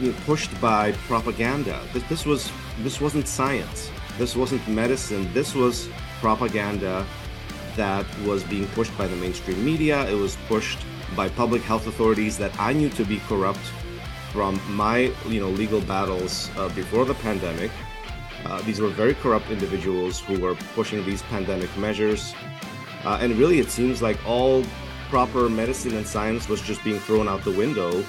you 0.00 0.12
know, 0.12 0.18
pushed 0.24 0.58
by 0.62 0.92
propaganda. 1.10 1.78
This, 1.92 2.04
this 2.04 2.24
was 2.24 2.50
this 2.78 3.02
wasn't 3.02 3.28
science. 3.28 3.90
This 4.16 4.34
wasn't 4.34 4.66
medicine. 4.66 5.30
This 5.34 5.54
was 5.54 5.90
propaganda 6.20 7.04
that 7.76 8.06
was 8.20 8.42
being 8.42 8.66
pushed 8.68 8.96
by 8.96 9.06
the 9.06 9.16
mainstream 9.16 9.62
media. 9.62 10.08
It 10.08 10.18
was 10.26 10.38
pushed 10.48 10.78
by 11.14 11.28
public 11.28 11.60
health 11.60 11.86
authorities 11.86 12.38
that 12.38 12.58
I 12.58 12.72
knew 12.72 12.88
to 13.00 13.04
be 13.04 13.18
corrupt 13.28 13.66
from 14.32 14.58
my 14.74 15.12
you 15.28 15.40
know 15.42 15.50
legal 15.50 15.82
battles 15.82 16.48
uh, 16.56 16.70
before 16.70 17.04
the 17.04 17.18
pandemic 17.26 17.70
uh, 18.46 18.60
these 18.62 18.80
were 18.80 18.88
very 18.88 19.14
corrupt 19.14 19.50
individuals 19.50 20.20
who 20.20 20.38
were 20.40 20.54
pushing 20.74 21.04
these 21.04 21.22
pandemic 21.22 21.74
measures. 21.76 22.34
Uh, 23.04 23.18
and 23.20 23.36
really, 23.36 23.58
it 23.58 23.70
seems 23.70 24.02
like 24.02 24.18
all 24.26 24.64
proper 25.08 25.48
medicine 25.48 25.94
and 25.96 26.06
science 26.06 26.48
was 26.48 26.60
just 26.60 26.82
being 26.82 26.98
thrown 26.98 27.28
out 27.28 27.42
the 27.44 27.52
window 27.52 28.04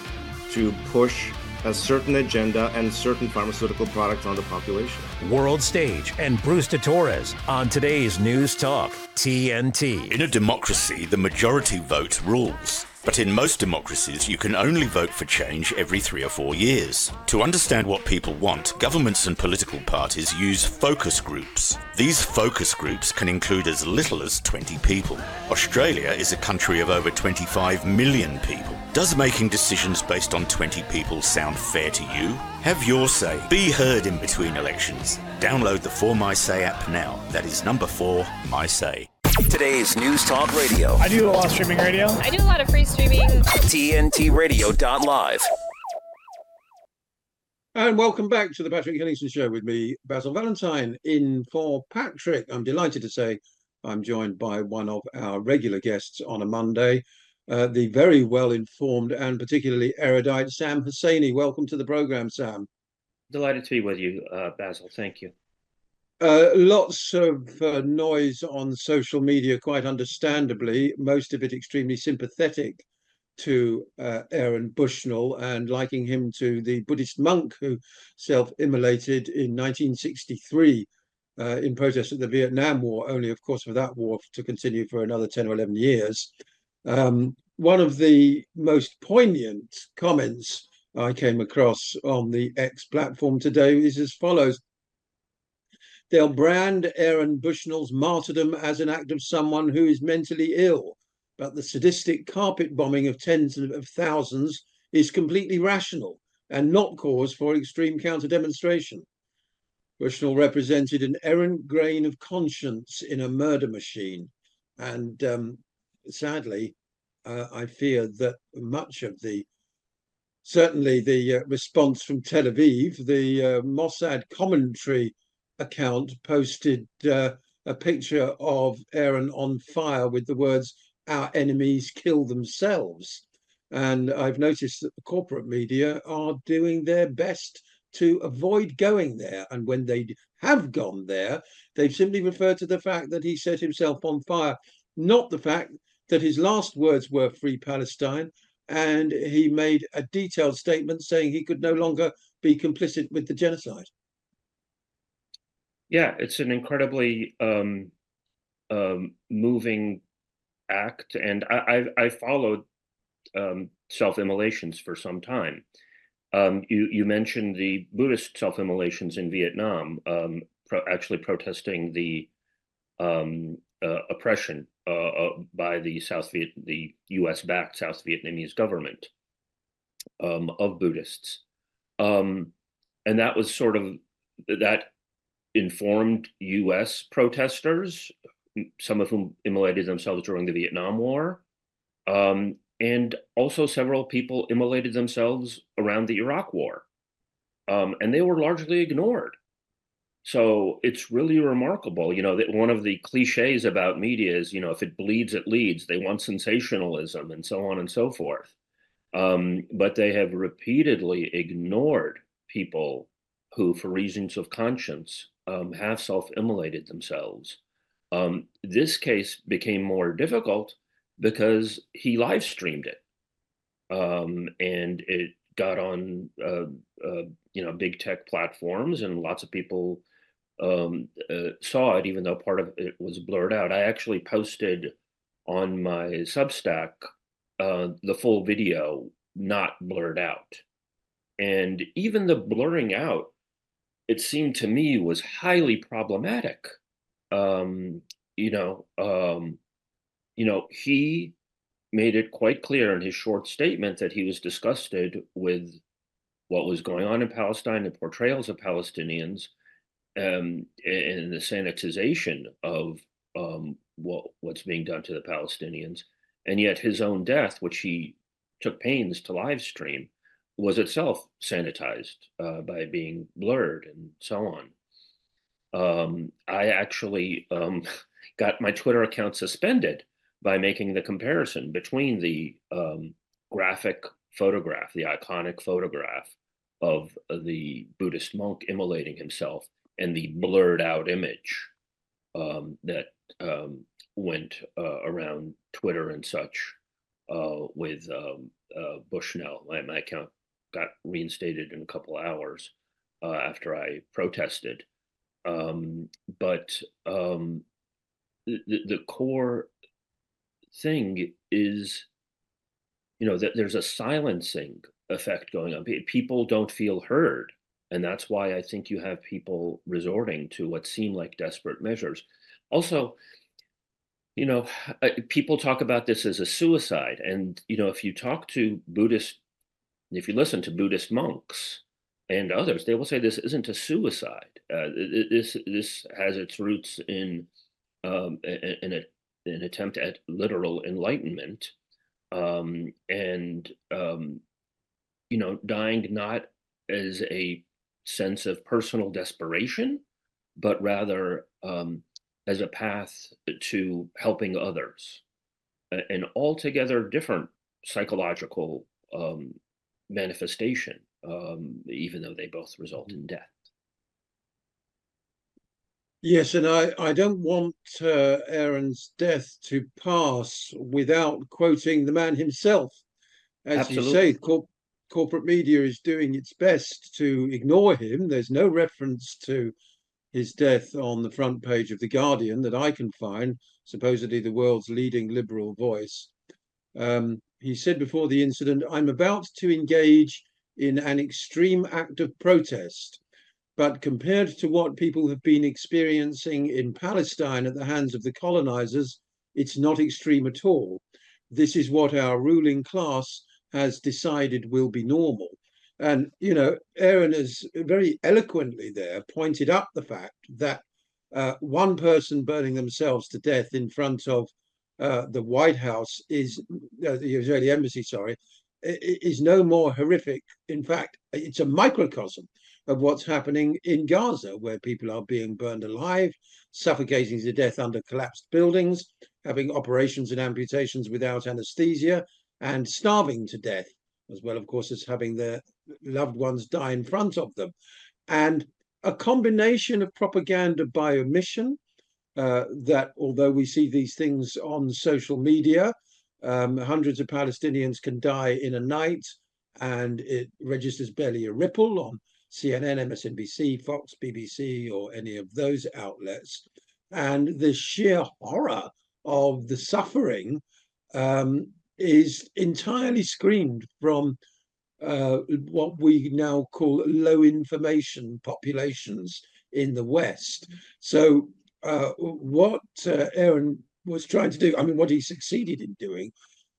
to 0.51 0.71
push 0.91 1.31
a 1.65 1.73
certain 1.73 2.17
agenda 2.17 2.69
and 2.75 2.93
certain 2.93 3.27
pharmaceutical 3.27 3.87
products 3.87 4.25
on 4.25 4.35
the 4.35 4.41
population. 4.43 5.01
World 5.29 5.61
Stage 5.61 6.13
and 6.19 6.41
Bruce 6.43 6.67
de 6.67 6.77
Torres 6.77 7.35
on 7.47 7.69
today's 7.69 8.19
News 8.19 8.55
Talk, 8.55 8.91
TNT. 9.15 10.11
In 10.11 10.21
a 10.21 10.27
democracy, 10.27 11.05
the 11.05 11.17
majority 11.17 11.79
vote 11.79 12.21
rules. 12.23 12.85
But 13.05 13.19
in 13.19 13.31
most 13.31 13.59
democracies, 13.59 14.27
you 14.27 14.35
can 14.35 14.55
only 14.55 14.87
vote 14.87 15.11
for 15.11 15.25
change 15.25 15.71
every 15.73 15.99
three 15.99 16.23
or 16.23 16.29
four 16.29 16.55
years. 16.55 17.11
To 17.27 17.43
understand 17.43 17.85
what 17.85 18.03
people 18.03 18.33
want, 18.33 18.73
governments 18.79 19.27
and 19.27 19.37
political 19.37 19.79
parties 19.81 20.33
use 20.33 20.65
focus 20.65 21.21
groups. 21.21 21.77
These 21.95 22.25
focus 22.25 22.73
groups 22.73 23.11
can 23.11 23.29
include 23.29 23.67
as 23.67 23.85
little 23.85 24.23
as 24.23 24.41
20 24.41 24.79
people. 24.79 25.17
Australia 25.51 26.09
is 26.09 26.33
a 26.33 26.37
country 26.37 26.79
of 26.79 26.89
over 26.89 27.11
25 27.11 27.85
million 27.85 28.39
people. 28.39 28.75
Does 28.93 29.15
making 29.15 29.49
decisions 29.49 30.01
based 30.01 30.33
on 30.33 30.45
20 30.47 30.81
people 30.83 31.21
sound 31.21 31.57
fair 31.57 31.91
to 31.91 32.03
you? 32.03 32.33
Have 32.63 32.83
your 32.83 33.07
say. 33.07 33.39
Be 33.49 33.69
heard 33.69 34.07
in 34.07 34.17
between 34.17 34.57
elections. 34.57 35.19
Download 35.39 35.81
the 35.81 35.89
For 35.89 36.15
My 36.15 36.33
Say 36.33 36.63
app 36.63 36.89
now. 36.89 37.19
That 37.29 37.45
is 37.45 37.63
number 37.63 37.85
4, 37.85 38.25
My 38.49 38.65
Say. 38.65 39.09
Today's 39.35 39.97
News 39.97 40.23
Talk 40.23 40.55
Radio. 40.55 40.95
I 40.95 41.09
do 41.09 41.29
a 41.29 41.31
lot 41.31 41.45
of 41.45 41.51
streaming 41.51 41.77
radio. 41.77 42.07
I 42.07 42.29
do 42.29 42.41
a 42.41 42.45
lot 42.45 42.61
of 42.61 42.69
free 42.69 42.85
streaming. 42.85 43.19
TNTRadio.live. 43.19 45.41
And 47.75 47.97
welcome 47.97 48.29
back 48.29 48.53
to 48.53 48.63
the 48.63 48.69
Patrick 48.69 48.97
Henningsen 48.97 49.27
Show 49.27 49.49
with 49.49 49.65
me, 49.65 49.97
Basil 50.05 50.33
Valentine, 50.33 50.95
in 51.03 51.43
for 51.51 51.83
Patrick. 51.91 52.45
I'm 52.49 52.63
delighted 52.63 53.01
to 53.01 53.09
say 53.09 53.37
I'm 53.83 54.03
joined 54.03 54.39
by 54.39 54.61
one 54.61 54.87
of 54.87 55.01
our 55.13 55.41
regular 55.41 55.81
guests 55.81 56.21
on 56.25 56.41
a 56.41 56.45
Monday, 56.45 57.03
uh, 57.51 57.67
the 57.67 57.87
very 57.87 58.23
well 58.23 58.53
informed 58.53 59.11
and 59.11 59.37
particularly 59.37 59.93
erudite 59.97 60.49
Sam 60.49 60.81
Husseini. 60.81 61.33
Welcome 61.33 61.67
to 61.67 61.75
the 61.75 61.85
program, 61.85 62.29
Sam. 62.29 62.69
Delighted 63.31 63.65
to 63.65 63.69
be 63.69 63.81
with 63.81 63.97
you, 63.97 64.23
uh, 64.31 64.51
Basil. 64.57 64.87
Thank 64.95 65.21
you. 65.21 65.33
Uh, 66.21 66.51
lots 66.55 67.13
of 67.13 67.61
uh, 67.61 67.81
noise 67.81 68.41
on 68.41 68.73
social 68.73 69.19
media, 69.19 69.59
quite 69.59 69.85
understandably, 69.85 70.93
most 70.97 71.33
of 71.33 71.43
it 71.43 71.51
extremely 71.51 71.97
sympathetic 71.97 72.85
to 73.37 73.85
uh, 73.99 74.21
Aaron 74.31 74.69
Bushnell 74.69 75.35
and 75.35 75.69
liking 75.69 76.07
him 76.07 76.31
to 76.37 76.61
the 76.61 76.81
Buddhist 76.81 77.19
monk 77.19 77.53
who 77.59 77.77
self 78.15 78.49
immolated 78.59 79.27
in 79.27 79.51
1963 79.51 80.85
uh, 81.37 81.57
in 81.61 81.75
protest 81.75 82.13
of 82.13 82.19
the 82.19 82.27
Vietnam 82.27 82.81
War, 82.81 83.09
only, 83.09 83.29
of 83.29 83.41
course, 83.41 83.63
for 83.63 83.73
that 83.73 83.97
war 83.97 84.17
to 84.33 84.43
continue 84.43 84.87
for 84.87 85.03
another 85.03 85.27
10 85.27 85.47
or 85.47 85.53
11 85.53 85.75
years. 85.75 86.31
Um, 86.85 87.35
one 87.57 87.81
of 87.81 87.97
the 87.97 88.45
most 88.55 89.01
poignant 89.01 89.75
comments 89.97 90.69
I 90.95 91.11
came 91.11 91.41
across 91.41 91.93
on 92.05 92.31
the 92.31 92.53
X 92.55 92.85
platform 92.85 93.37
today 93.37 93.77
is 93.77 93.97
as 93.97 94.13
follows 94.13 94.61
They'll 96.11 96.29
brand 96.29 96.91
Aaron 96.95 97.37
Bushnell's 97.37 97.91
martyrdom 97.91 98.53
as 98.53 98.79
an 98.79 98.89
act 98.89 99.11
of 99.11 99.23
someone 99.23 99.69
who 99.69 99.85
is 99.85 100.01
mentally 100.01 100.53
ill, 100.55 100.97
but 101.37 101.55
the 101.55 101.63
sadistic 101.63 102.27
carpet 102.27 102.75
bombing 102.75 103.07
of 103.07 103.19
tens 103.19 103.57
of 103.57 103.87
thousands 103.89 104.63
is 104.91 105.11
completely 105.11 105.59
rational 105.59 106.19
and 106.49 106.71
not 106.71 106.97
cause 106.97 107.33
for 107.33 107.55
extreme 107.55 107.99
counter 107.99 108.27
demonstration. 108.27 109.05
Bushnell 109.99 110.35
represented 110.35 111.01
an 111.01 111.15
errant 111.23 111.67
grain 111.67 112.05
of 112.05 112.19
conscience 112.19 113.01
in 113.01 113.21
a 113.21 113.29
murder 113.29 113.67
machine. 113.67 114.29
And 114.77 115.23
um, 115.23 115.57
sadly, 116.09 116.75
uh, 117.25 117.47
I 117.51 117.65
fear 117.65 118.07
that 118.19 118.35
much 118.53 119.03
of 119.03 119.19
the 119.21 119.45
certainly 120.43 120.99
the 120.99 121.37
uh, 121.37 121.39
response 121.47 122.03
from 122.03 122.21
Tel 122.21 122.43
Aviv, 122.43 123.03
the 123.05 123.43
uh, 123.43 123.61
Mossad 123.61 124.29
commentary 124.29 125.15
account 125.59 126.11
posted 126.23 126.87
uh, 127.09 127.31
a 127.65 127.73
picture 127.73 128.35
of 128.39 128.77
Aaron 128.93 129.29
on 129.31 129.59
fire 129.59 130.07
with 130.07 130.25
the 130.25 130.35
words, 130.35 130.75
Our 131.07 131.31
enemies 131.33 131.91
kill 131.91 132.25
themselves. 132.25 133.23
And 133.71 134.13
I've 134.13 134.39
noticed 134.39 134.81
that 134.81 134.95
the 134.95 135.01
corporate 135.01 135.47
media 135.47 136.01
are 136.05 136.35
doing 136.45 136.83
their 136.83 137.09
best 137.09 137.61
to 137.93 138.17
avoid 138.17 138.77
going 138.77 139.17
there. 139.17 139.47
And 139.51 139.65
when 139.65 139.85
they 139.85 140.07
have 140.37 140.71
gone 140.71 141.05
there, 141.05 141.41
they've 141.75 141.95
simply 141.95 142.21
referred 142.21 142.57
to 142.59 142.67
the 142.67 142.79
fact 142.79 143.09
that 143.09 143.23
he 143.23 143.35
set 143.35 143.59
himself 143.59 144.03
on 144.03 144.21
fire, 144.21 144.57
not 144.97 145.29
the 145.29 145.39
fact 145.39 145.71
that 146.09 146.21
his 146.21 146.37
last 146.37 146.77
words 146.77 147.09
were 147.09 147.29
free 147.29 147.57
Palestine. 147.57 148.31
And 148.67 149.11
he 149.11 149.47
made 149.47 149.85
a 149.93 150.03
detailed 150.03 150.57
statement 150.57 151.03
saying 151.03 151.31
he 151.31 151.43
could 151.43 151.61
no 151.61 151.73
longer 151.73 152.11
be 152.41 152.55
complicit 152.55 153.11
with 153.11 153.27
the 153.27 153.33
genocide. 153.33 153.85
Yeah, 155.89 156.15
it's 156.19 156.39
an 156.39 156.51
incredibly 156.51 157.35
um, 157.39 157.91
um, 158.71 159.15
moving 159.29 160.01
act, 160.69 161.15
and 161.15 161.45
I, 161.49 161.85
I, 161.97 162.05
I 162.05 162.09
followed 162.09 162.63
um, 163.37 163.69
self-immolations 163.89 164.79
for 164.79 164.95
some 164.95 165.21
time. 165.21 165.63
Um, 166.33 166.63
you 166.69 166.87
you 166.91 167.05
mentioned 167.05 167.55
the 167.55 167.87
Buddhist 167.93 168.37
self-immolations 168.37 169.17
in 169.17 169.31
Vietnam, 169.31 169.99
um, 170.07 170.41
pro 170.67 170.81
actually 170.91 171.19
protesting 171.19 171.93
the 171.93 172.27
um, 172.99 173.57
uh, 173.83 173.99
oppression 174.09 174.67
uh, 174.87 175.09
uh, 175.09 175.29
by 175.53 175.79
the 175.79 175.99
South 175.99 176.31
Viet 176.31 176.53
the 176.65 176.95
U.S.-backed 177.09 177.75
South 177.75 178.03
Vietnamese 178.05 178.55
government 178.55 179.07
of 180.19 180.79
Buddhists, 180.79 181.43
and 183.05 183.19
that 183.19 183.37
was 183.37 183.53
sort 183.53 183.77
of 183.77 183.95
that 184.47 184.85
informed 185.55 186.27
U.S. 186.39 187.03
protesters, 187.11 188.11
some 188.79 189.01
of 189.01 189.09
whom 189.09 189.35
immolated 189.45 189.85
themselves 189.85 190.23
during 190.23 190.45
the 190.45 190.51
Vietnam 190.51 190.97
War, 190.97 191.41
um, 192.07 192.57
and 192.79 193.15
also 193.35 193.65
several 193.65 194.03
people 194.03 194.47
immolated 194.49 194.93
themselves 194.93 195.61
around 195.77 196.07
the 196.07 196.17
Iraq 196.17 196.53
War, 196.53 196.83
um, 197.67 197.95
and 198.01 198.13
they 198.13 198.21
were 198.21 198.39
largely 198.39 198.81
ignored. 198.81 199.35
So 200.23 200.79
it's 200.81 201.11
really 201.11 201.39
remarkable, 201.39 202.11
you 202.11 202.23
know, 202.23 202.35
that 202.35 202.51
one 202.51 202.71
of 202.71 202.81
the 202.81 202.97
cliches 203.03 203.63
about 203.63 203.99
media 203.99 204.35
is, 204.35 204.51
you 204.51 204.59
know, 204.59 204.71
if 204.71 204.81
it 204.81 204.97
bleeds, 204.97 205.35
it 205.35 205.47
leads. 205.47 205.85
They 205.85 205.97
want 205.97 206.21
sensationalism 206.21 207.29
and 207.29 207.45
so 207.45 207.67
on 207.67 207.77
and 207.77 207.89
so 207.89 208.11
forth. 208.11 208.51
Um, 209.13 209.67
but 209.71 209.93
they 209.93 210.11
have 210.13 210.33
repeatedly 210.33 211.29
ignored 211.33 212.19
people 212.47 213.07
who, 213.55 213.75
for 213.75 213.89
reasons 213.89 214.35
of 214.35 214.49
conscience, 214.49 215.29
um, 215.47 215.73
have 215.73 216.01
self-immolated 216.01 216.87
themselves. 216.87 217.57
Um, 218.11 218.47
this 218.63 218.97
case 218.97 219.41
became 219.47 219.81
more 219.81 220.13
difficult 220.13 220.73
because 221.19 221.79
he 221.93 222.17
live 222.17 222.43
streamed 222.43 222.87
it, 222.87 223.01
um, 223.93 224.49
and 224.59 225.03
it 225.07 225.31
got 225.55 225.79
on 225.79 226.29
uh, 226.43 226.65
uh, 227.05 227.23
you 227.53 227.63
know 227.63 227.73
big 227.73 227.99
tech 227.99 228.27
platforms, 228.27 229.01
and 229.01 229.21
lots 229.21 229.43
of 229.43 229.51
people 229.51 230.01
um, 230.61 231.07
uh, 231.29 231.49
saw 231.61 231.97
it, 231.97 232.05
even 232.05 232.23
though 232.23 232.35
part 232.35 232.59
of 232.59 232.73
it 232.77 232.95
was 232.99 233.19
blurred 233.19 233.53
out. 233.53 233.71
I 233.71 233.81
actually 233.81 234.19
posted 234.19 234.91
on 235.47 235.81
my 235.81 236.05
Substack 236.23 236.91
uh, 237.59 237.89
the 238.03 238.15
full 238.15 238.43
video, 238.43 239.09
not 239.35 239.73
blurred 239.81 240.19
out, 240.19 240.53
and 241.39 241.83
even 241.95 242.27
the 242.27 242.35
blurring 242.35 242.93
out 242.93 243.27
it 244.07 244.21
seemed 244.21 244.55
to 244.55 244.67
me 244.67 244.97
was 244.97 245.21
highly 245.21 245.77
problematic. 245.77 246.67
Um, 247.31 248.01
you 248.35 248.51
know, 248.51 248.85
um, 248.97 249.57
you 250.35 250.45
know, 250.45 250.67
he 250.69 251.33
made 251.91 252.15
it 252.15 252.31
quite 252.31 252.61
clear 252.61 252.95
in 252.95 253.01
his 253.01 253.15
short 253.15 253.47
statement 253.47 253.99
that 253.99 254.13
he 254.13 254.23
was 254.23 254.39
disgusted 254.39 255.23
with 255.33 255.79
what 256.49 256.67
was 256.67 256.81
going 256.81 257.05
on 257.05 257.21
in 257.21 257.29
Palestine, 257.29 257.85
and 257.85 257.99
portrayals 257.99 258.49
of 258.49 258.57
Palestinians, 258.57 259.47
um, 260.17 260.65
and 260.85 261.31
the 261.33 261.37
sanitization 261.37 262.43
of 262.63 262.99
um, 263.37 263.77
what 263.95 264.25
what's 264.41 264.63
being 264.63 264.83
done 264.83 265.01
to 265.03 265.13
the 265.13 265.21
Palestinians, 265.21 266.01
and 266.45 266.59
yet 266.59 266.77
his 266.77 267.01
own 267.01 267.23
death, 267.23 267.61
which 267.61 267.79
he 267.79 268.15
took 268.61 268.79
pains 268.79 269.21
to 269.21 269.33
live 269.33 269.61
stream, 269.61 270.09
was 270.57 270.77
itself 270.77 271.27
sanitized 271.41 272.15
uh, 272.39 272.61
by 272.61 272.85
being 272.85 273.27
blurred 273.35 273.87
and 273.93 274.09
so 274.19 274.47
on. 274.47 274.69
Um, 275.73 276.31
I 276.47 276.67
actually 276.67 277.47
um, 277.51 277.83
got 278.39 278.61
my 278.61 278.71
Twitter 278.71 279.03
account 279.03 279.35
suspended 279.35 280.03
by 280.41 280.57
making 280.57 280.93
the 280.93 281.01
comparison 281.01 281.71
between 281.71 282.19
the 282.19 282.55
um, 282.71 283.13
graphic 283.51 284.03
photograph, 284.37 284.91
the 284.93 285.03
iconic 285.03 285.61
photograph 285.61 286.29
of 286.81 287.09
the 287.43 287.87
Buddhist 287.99 288.35
monk 288.35 288.65
immolating 288.67 289.17
himself, 289.17 289.67
and 289.97 290.15
the 290.15 290.27
blurred 290.35 290.81
out 290.81 291.09
image 291.09 291.67
um, 292.35 292.77
that 292.83 293.07
um, 293.39 293.85
went 294.15 294.55
uh, 294.77 295.01
around 295.03 295.53
Twitter 295.73 296.11
and 296.11 296.25
such 296.25 296.73
uh, 297.29 297.67
with 297.75 298.07
um, 298.11 298.49
uh, 298.77 298.99
Bushnell. 299.11 299.63
My, 299.67 299.81
my 299.81 299.99
account 299.99 300.29
got 300.75 300.89
reinstated 301.03 301.71
in 301.71 301.81
a 301.81 301.91
couple 301.93 302.17
hours 302.17 302.71
uh, 303.23 303.33
after 303.33 303.75
I 303.75 304.01
protested. 304.13 304.83
Um, 305.45 306.09
but 306.39 306.69
um, 307.05 307.61
the, 308.45 308.81
the 308.85 308.99
core 309.07 309.67
thing 310.81 311.33
is, 311.51 312.05
you 313.19 313.27
know, 313.27 313.37
that 313.37 313.53
there's 313.55 313.75
a 313.75 313.81
silencing 313.81 314.81
effect 315.09 315.51
going 315.51 315.73
on. 315.73 315.83
People 316.05 316.45
don't 316.45 316.71
feel 316.71 316.99
heard. 316.99 317.51
And 317.91 318.03
that's 318.03 318.29
why 318.29 318.55
I 318.55 318.61
think 318.61 318.89
you 318.89 318.99
have 318.99 319.21
people 319.21 319.81
resorting 319.87 320.49
to 320.49 320.67
what 320.67 320.87
seem 320.87 321.13
like 321.13 321.37
desperate 321.37 321.81
measures. 321.81 322.23
Also, 322.71 323.15
you 324.35 324.45
know, 324.45 324.67
people 325.29 325.57
talk 325.57 325.81
about 325.81 326.05
this 326.05 326.25
as 326.25 326.39
a 326.39 326.45
suicide. 326.45 327.21
And, 327.23 327.61
you 327.67 327.77
know, 327.77 327.87
if 327.87 328.03
you 328.03 328.13
talk 328.13 328.47
to 328.49 328.81
Buddhist 328.87 329.39
if 330.17 330.27
you 330.27 330.33
listen 330.33 330.61
to 330.63 330.71
Buddhist 330.71 331.11
monks 331.11 331.81
and 332.29 332.51
others, 332.51 332.85
they 332.85 332.95
will 332.95 333.05
say 333.05 333.19
this 333.19 333.37
isn't 333.37 333.69
a 333.69 333.73
suicide. 333.73 334.59
Uh, 334.73 334.87
this 335.29 335.55
this 335.65 336.05
has 336.17 336.37
its 336.37 336.59
roots 336.59 336.99
in 337.07 337.47
um, 338.03 338.39
in 338.43 338.93
a, 338.93 339.01
an 339.45 339.61
attempt 339.63 339.97
at 339.97 340.19
literal 340.27 340.83
enlightenment, 340.83 341.71
um, 342.31 342.93
and 343.09 343.71
um, 343.91 344.39
you 345.29 345.37
know, 345.37 345.59
dying 345.65 346.07
not 346.11 346.43
as 346.89 347.23
a 347.31 347.63
sense 348.05 348.45
of 348.45 348.63
personal 348.65 349.09
desperation, 349.09 349.99
but 350.57 350.81
rather 350.81 351.45
um, 351.63 352.03
as 352.47 352.61
a 352.61 352.67
path 352.67 353.27
to 353.59 354.07
helping 354.17 354.55
others, 354.55 355.23
an 355.91 356.25
altogether 356.35 357.07
different 357.07 357.49
psychological 357.83 358.85
um, 359.13 359.53
manifestation, 360.09 360.99
um, 361.27 361.81
even 361.89 362.21
though 362.21 362.35
they 362.35 362.47
both 362.47 362.73
result 362.79 363.11
in 363.11 363.25
death. 363.25 363.49
Yes, 366.21 366.55
and 366.55 366.67
I, 366.67 366.91
I 366.97 367.13
don't 367.13 367.39
want 367.39 367.75
uh, 368.01 368.39
Aaron's 368.47 369.11
death 369.19 369.57
to 369.65 369.85
pass 370.01 370.73
without 370.75 371.47
quoting 371.51 372.03
the 372.03 372.11
man 372.11 372.35
himself. 372.35 372.91
As 373.65 373.79
Absolutely. 373.79 374.07
you 374.07 374.13
say, 374.13 374.33
cor 374.33 374.65
corporate 375.11 375.45
media 375.45 375.81
is 375.81 375.99
doing 375.99 376.33
its 376.33 376.51
best 376.53 377.13
to 377.17 377.47
ignore 377.51 377.95
him. 377.95 378.27
There's 378.27 378.49
no 378.49 378.67
reference 378.67 379.35
to 379.45 379.71
his 380.33 380.53
death 380.53 380.95
on 380.95 381.21
the 381.21 381.31
front 381.31 381.61
page 381.61 381.91
of 381.91 381.99
The 381.99 382.07
Guardian 382.07 382.61
that 382.63 382.73
I 382.73 382.91
can 382.91 383.11
find, 383.11 383.57
supposedly 383.85 384.39
the 384.39 384.51
world's 384.51 384.89
leading 384.89 385.29
liberal 385.29 385.75
voice. 385.75 386.29
Um, 386.97 387.39
he 387.65 387.73
said 387.73 387.97
before 387.97 388.27
the 388.27 388.43
incident, 388.43 388.83
I'm 388.91 389.09
about 389.09 389.47
to 389.57 389.73
engage 389.73 390.43
in 390.77 390.99
an 390.99 391.19
extreme 391.19 391.87
act 391.91 392.19
of 392.19 392.37
protest. 392.37 393.19
But 393.75 394.01
compared 394.01 394.57
to 394.59 394.67
what 394.67 394.95
people 394.95 395.27
have 395.29 395.41
been 395.41 395.63
experiencing 395.63 396.67
in 396.67 396.93
Palestine 396.93 397.65
at 397.65 397.73
the 397.73 397.83
hands 397.83 398.13
of 398.13 398.21
the 398.21 398.31
colonizers, 398.31 399.19
it's 399.55 399.77
not 399.77 399.99
extreme 399.99 400.45
at 400.45 400.63
all. 400.63 401.01
This 401.49 401.75
is 401.75 401.89
what 401.89 402.13
our 402.13 402.39
ruling 402.39 402.83
class 402.83 403.43
has 403.73 403.99
decided 403.99 404.71
will 404.71 404.89
be 404.89 405.03
normal. 405.03 405.49
And, 405.99 406.31
you 406.39 406.53
know, 406.53 406.77
Aaron 406.97 407.33
has 407.33 407.63
very 407.73 408.19
eloquently 408.23 408.91
there 408.91 409.23
pointed 409.33 409.71
up 409.71 409.89
the 409.95 410.03
fact 410.03 410.35
that 410.57 410.81
uh, 411.33 411.55
one 411.61 411.95
person 411.95 412.43
burning 412.43 412.75
themselves 412.75 413.27
to 413.29 413.39
death 413.39 413.73
in 413.73 413.89
front 413.89 414.27
of 414.27 414.47
uh, 414.99 415.25
the 415.29 415.41
White 415.41 415.75
House 415.75 416.21
is 416.29 416.61
uh, 417.07 417.17
the 417.17 417.35
Israeli 417.35 417.69
embassy, 417.69 418.03
sorry, 418.03 418.35
is 418.83 419.41
no 419.41 419.63
more 419.63 419.93
horrific. 419.93 420.43
In 420.69 420.83
fact, 420.83 421.17
it's 421.33 421.59
a 421.59 421.65
microcosm 421.65 422.47
of 422.87 423.01
what's 423.01 423.25
happening 423.25 423.77
in 423.83 424.05
Gaza, 424.05 424.55
where 424.57 424.79
people 424.79 425.11
are 425.11 425.23
being 425.23 425.55
burned 425.55 425.83
alive, 425.83 426.31
suffocating 426.71 427.41
to 427.41 427.51
death 427.51 427.79
under 427.79 428.01
collapsed 428.07 428.45
buildings, 428.51 429.05
having 429.43 429.71
operations 429.71 430.31
and 430.31 430.39
amputations 430.39 431.09
without 431.09 431.47
anesthesia, 431.47 432.23
and 432.61 432.87
starving 432.87 433.47
to 433.47 433.57
death, 433.57 433.87
as 434.31 434.41
well, 434.43 434.57
of 434.57 434.67
course, 434.67 434.91
as 434.91 435.03
having 435.07 435.35
their 435.35 435.61
loved 436.03 436.35
ones 436.35 436.67
die 436.67 436.91
in 436.91 437.03
front 437.03 437.37
of 437.37 437.53
them. 437.55 437.71
And 438.27 438.65
a 439.03 439.13
combination 439.13 440.01
of 440.01 440.13
propaganda 440.15 440.85
by 440.85 441.17
omission, 441.17 441.77
uh, 442.37 442.65
that 442.83 443.11
although 443.17 443.51
we 443.51 443.65
see 443.65 443.89
these 443.89 444.15
things 444.15 444.57
on 444.57 444.89
social 444.89 445.37
media, 445.37 445.93
um, 446.43 446.77
hundreds 446.77 447.19
of 447.19 447.27
Palestinians 447.27 448.01
can 448.01 448.19
die 448.19 448.59
in 448.61 448.75
a 448.75 448.79
night, 448.79 449.25
and 449.81 450.21
it 450.21 450.51
registers 450.61 451.09
barely 451.11 451.45
a 451.45 451.51
ripple 451.51 451.99
on 451.99 452.19
CNN, 452.51 453.05
MSNBC, 453.07 453.81
Fox, 453.83 454.13
BBC, 454.23 454.91
or 454.91 455.13
any 455.13 455.37
of 455.37 455.53
those 455.53 455.87
outlets. 455.95 456.67
And 457.11 457.59
the 457.59 457.73
sheer 457.73 458.23
horror 458.41 458.89
of 459.25 459.67
the 459.67 459.77
suffering 459.77 460.61
um, 461.13 461.67
is 461.97 462.49
entirely 462.55 463.23
screened 463.23 463.85
from 463.99 464.37
uh, 465.01 465.39
what 465.69 465.99
we 465.99 466.29
now 466.33 466.65
call 466.71 467.03
low 467.05 467.43
information 467.43 468.39
populations 468.43 469.41
in 469.73 469.93
the 469.93 470.03
West. 470.03 470.67
So, 470.99 471.49
uh, 471.85 472.11
what 472.17 472.81
uh, 473.07 473.27
Aaron 473.35 473.81
was 474.05 474.25
trying 474.25 474.49
to 474.51 474.57
do, 474.57 474.75
I 474.77 474.83
mean, 474.83 474.97
what 474.97 475.09
he 475.09 475.21
succeeded 475.21 475.81
in 475.81 475.95
doing 475.99 476.31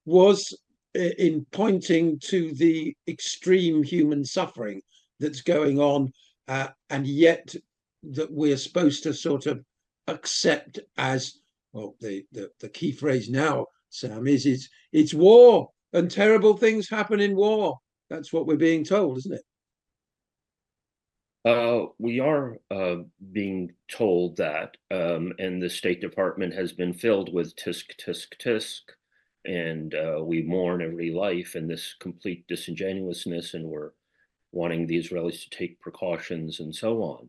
was 0.04 0.56
in 0.94 1.46
pointing 1.50 2.18
to 2.20 2.52
the 2.54 2.94
extreme 3.08 3.82
human 3.82 4.24
suffering 4.24 4.80
that's 5.20 5.42
going 5.42 5.78
on, 5.78 6.12
uh, 6.48 6.68
and 6.90 7.06
yet 7.06 7.54
that 8.02 8.30
we're 8.30 8.56
supposed 8.56 9.02
to 9.02 9.12
sort 9.12 9.46
of 9.46 9.62
accept 10.08 10.78
as 10.96 11.38
well. 11.72 11.96
The, 12.00 12.24
the 12.32 12.50
the 12.60 12.68
key 12.68 12.92
phrase 12.92 13.28
now, 13.28 13.66
Sam, 13.90 14.26
is 14.26 14.46
it's 14.46 14.68
it's 14.92 15.14
war 15.14 15.68
and 15.92 16.10
terrible 16.10 16.56
things 16.56 16.88
happen 16.88 17.20
in 17.20 17.36
war. 17.36 17.78
That's 18.08 18.32
what 18.32 18.46
we're 18.46 18.56
being 18.56 18.84
told, 18.84 19.18
isn't 19.18 19.34
it? 19.34 19.44
Uh, 21.46 21.86
we 22.00 22.18
are 22.18 22.58
uh, 22.72 22.96
being 23.30 23.70
told 23.88 24.36
that, 24.36 24.76
um, 24.90 25.32
and 25.38 25.62
the 25.62 25.70
State 25.70 26.00
Department 26.00 26.52
has 26.52 26.72
been 26.72 26.92
filled 26.92 27.32
with 27.32 27.54
tisk, 27.54 27.84
tisk, 28.04 28.30
tisk, 28.42 28.80
and 29.44 29.94
uh, 29.94 30.20
we 30.24 30.42
mourn 30.42 30.82
every 30.82 31.12
life 31.12 31.54
and 31.54 31.70
this 31.70 31.94
complete 32.00 32.44
disingenuousness, 32.48 33.54
and 33.54 33.64
we're 33.64 33.92
wanting 34.50 34.88
the 34.88 34.98
Israelis 34.98 35.44
to 35.44 35.50
take 35.50 35.80
precautions 35.80 36.58
and 36.58 36.74
so 36.74 37.00
on. 37.00 37.28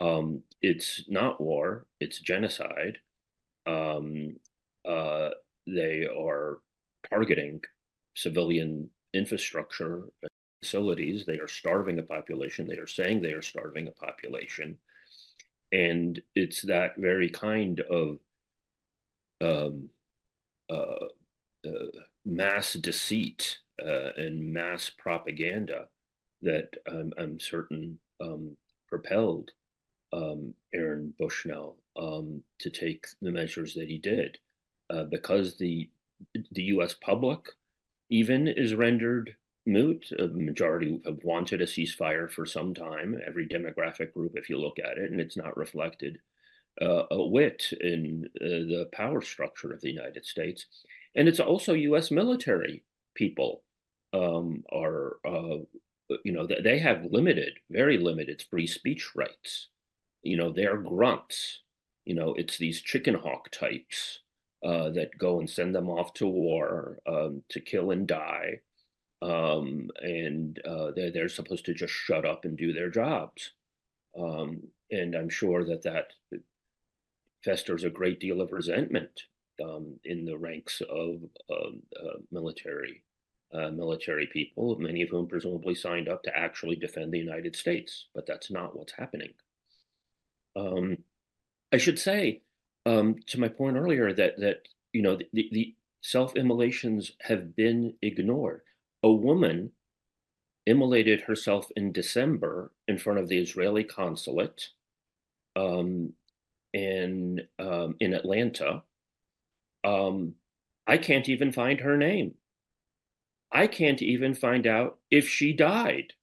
Um, 0.00 0.42
it's 0.60 1.04
not 1.08 1.40
war, 1.40 1.86
it's 2.00 2.18
genocide. 2.18 2.98
Um, 3.66 4.34
uh, 4.84 5.30
they 5.64 6.08
are 6.08 6.58
targeting 7.08 7.60
civilian 8.16 8.90
infrastructure 9.12 10.08
facilities. 10.64 11.26
They 11.26 11.38
are 11.38 11.48
starving 11.48 11.98
a 11.98 12.02
population. 12.02 12.66
They 12.66 12.78
are 12.78 12.86
saying 12.86 13.20
they 13.20 13.32
are 13.32 13.42
starving 13.42 13.88
a 13.88 14.06
population. 14.06 14.78
And 15.72 16.22
it's 16.34 16.62
that 16.62 16.96
very 16.96 17.28
kind 17.28 17.80
of 17.80 18.18
um, 19.42 19.90
uh, 20.70 21.06
uh, 21.66 21.86
mass 22.24 22.72
deceit 22.74 23.58
uh, 23.84 24.10
and 24.16 24.52
mass 24.52 24.90
propaganda 24.96 25.88
that 26.40 26.68
I'm 26.86 27.38
certain 27.40 27.98
um, 28.20 28.56
propelled 28.88 29.50
um, 30.12 30.54
Aaron 30.74 31.12
Bushnell 31.18 31.76
um, 31.96 32.42
to 32.60 32.70
take 32.70 33.06
the 33.20 33.32
measures 33.32 33.74
that 33.74 33.88
he 33.88 33.98
did, 33.98 34.38
uh, 34.90 35.04
because 35.04 35.56
the 35.56 35.90
the 36.52 36.62
U.S. 36.74 36.94
public 36.94 37.40
even 38.10 38.46
is 38.46 38.74
rendered 38.74 39.34
moot. 39.66 40.10
A 40.18 40.28
majority 40.28 41.00
have 41.04 41.22
wanted 41.24 41.60
a 41.60 41.66
ceasefire 41.66 42.30
for 42.30 42.46
some 42.46 42.74
time. 42.74 43.20
Every 43.26 43.46
demographic 43.46 44.12
group, 44.12 44.32
if 44.36 44.48
you 44.48 44.58
look 44.58 44.78
at 44.78 44.98
it, 44.98 45.10
and 45.10 45.20
it's 45.20 45.36
not 45.36 45.56
reflected 45.56 46.18
uh, 46.82 47.04
a 47.10 47.24
whit 47.24 47.72
in 47.80 48.28
uh, 48.40 48.44
the 48.44 48.88
power 48.92 49.22
structure 49.22 49.72
of 49.72 49.80
the 49.80 49.90
United 49.90 50.24
States, 50.24 50.66
and 51.14 51.28
it's 51.28 51.40
also 51.40 51.72
U.S. 51.72 52.10
military 52.10 52.82
people 53.14 53.62
um, 54.12 54.64
are 54.72 55.18
uh, 55.24 55.58
uh, 56.10 56.16
you 56.24 56.32
know, 56.32 56.46
they 56.46 56.78
have 56.78 57.06
limited, 57.10 57.54
very 57.70 57.98
limited 57.98 58.44
free 58.50 58.66
speech 58.66 59.10
rights. 59.14 59.68
You 60.22 60.36
know, 60.36 60.52
they're 60.52 60.76
grunts. 60.76 61.60
You 62.04 62.14
know, 62.14 62.34
it's 62.34 62.58
these 62.58 62.82
chicken 62.82 63.14
hawk 63.14 63.50
types 63.50 64.20
uh, 64.64 64.90
that 64.90 65.16
go 65.18 65.40
and 65.40 65.48
send 65.48 65.74
them 65.74 65.88
off 65.88 66.12
to 66.14 66.26
war 66.26 66.98
um, 67.06 67.42
to 67.50 67.60
kill 67.60 67.90
and 67.90 68.06
die. 68.06 68.60
Um, 69.22 69.90
and 70.02 70.60
uh, 70.66 70.90
they're, 70.94 71.10
they're 71.10 71.28
supposed 71.28 71.64
to 71.66 71.74
just 71.74 71.92
shut 71.92 72.24
up 72.24 72.44
and 72.44 72.56
do 72.56 72.72
their 72.72 72.90
jobs. 72.90 73.52
Um, 74.18 74.62
and 74.90 75.14
I'm 75.14 75.28
sure 75.30 75.64
that 75.64 75.82
that 75.82 76.08
festers 77.44 77.84
a 77.84 77.90
great 77.90 78.20
deal 78.20 78.40
of 78.40 78.52
resentment 78.52 79.22
um, 79.62 79.98
in 80.04 80.24
the 80.24 80.36
ranks 80.36 80.82
of 80.88 81.20
uh, 81.50 82.18
military 82.30 83.02
uh, 83.54 83.70
military 83.70 84.26
people, 84.26 84.76
many 84.80 85.02
of 85.02 85.10
whom 85.10 85.28
presumably 85.28 85.76
signed 85.76 86.08
up 86.08 86.22
to 86.24 86.36
actually 86.36 86.74
defend 86.74 87.12
the 87.12 87.18
United 87.18 87.54
States, 87.54 88.06
but 88.12 88.26
that's 88.26 88.50
not 88.50 88.76
what's 88.76 88.94
happening. 88.98 89.32
Um, 90.56 90.98
I 91.72 91.76
should 91.76 91.98
say, 91.98 92.42
um, 92.84 93.16
to 93.28 93.38
my 93.38 93.48
point 93.48 93.76
earlier, 93.76 94.12
that 94.12 94.38
that 94.38 94.62
you 94.92 95.02
know 95.02 95.16
the, 95.32 95.48
the 95.52 95.74
self-immolations 96.02 97.12
have 97.20 97.54
been 97.56 97.94
ignored. 98.02 98.62
A 99.04 99.12
woman 99.12 99.72
immolated 100.64 101.20
herself 101.20 101.70
in 101.76 101.92
December 101.92 102.72
in 102.88 102.96
front 102.96 103.18
of 103.18 103.28
the 103.28 103.38
Israeli 103.38 103.84
consulate 103.84 104.70
um, 105.56 106.14
in 106.72 107.46
um, 107.58 107.96
in 108.00 108.14
Atlanta. 108.14 108.82
Um, 109.84 110.36
I 110.86 110.96
can't 110.96 111.28
even 111.28 111.52
find 111.52 111.80
her 111.80 111.98
name. 111.98 112.32
I 113.52 113.66
can't 113.66 114.00
even 114.00 114.34
find 114.34 114.66
out 114.66 114.96
if 115.10 115.28
she 115.28 115.52
died 115.52 116.14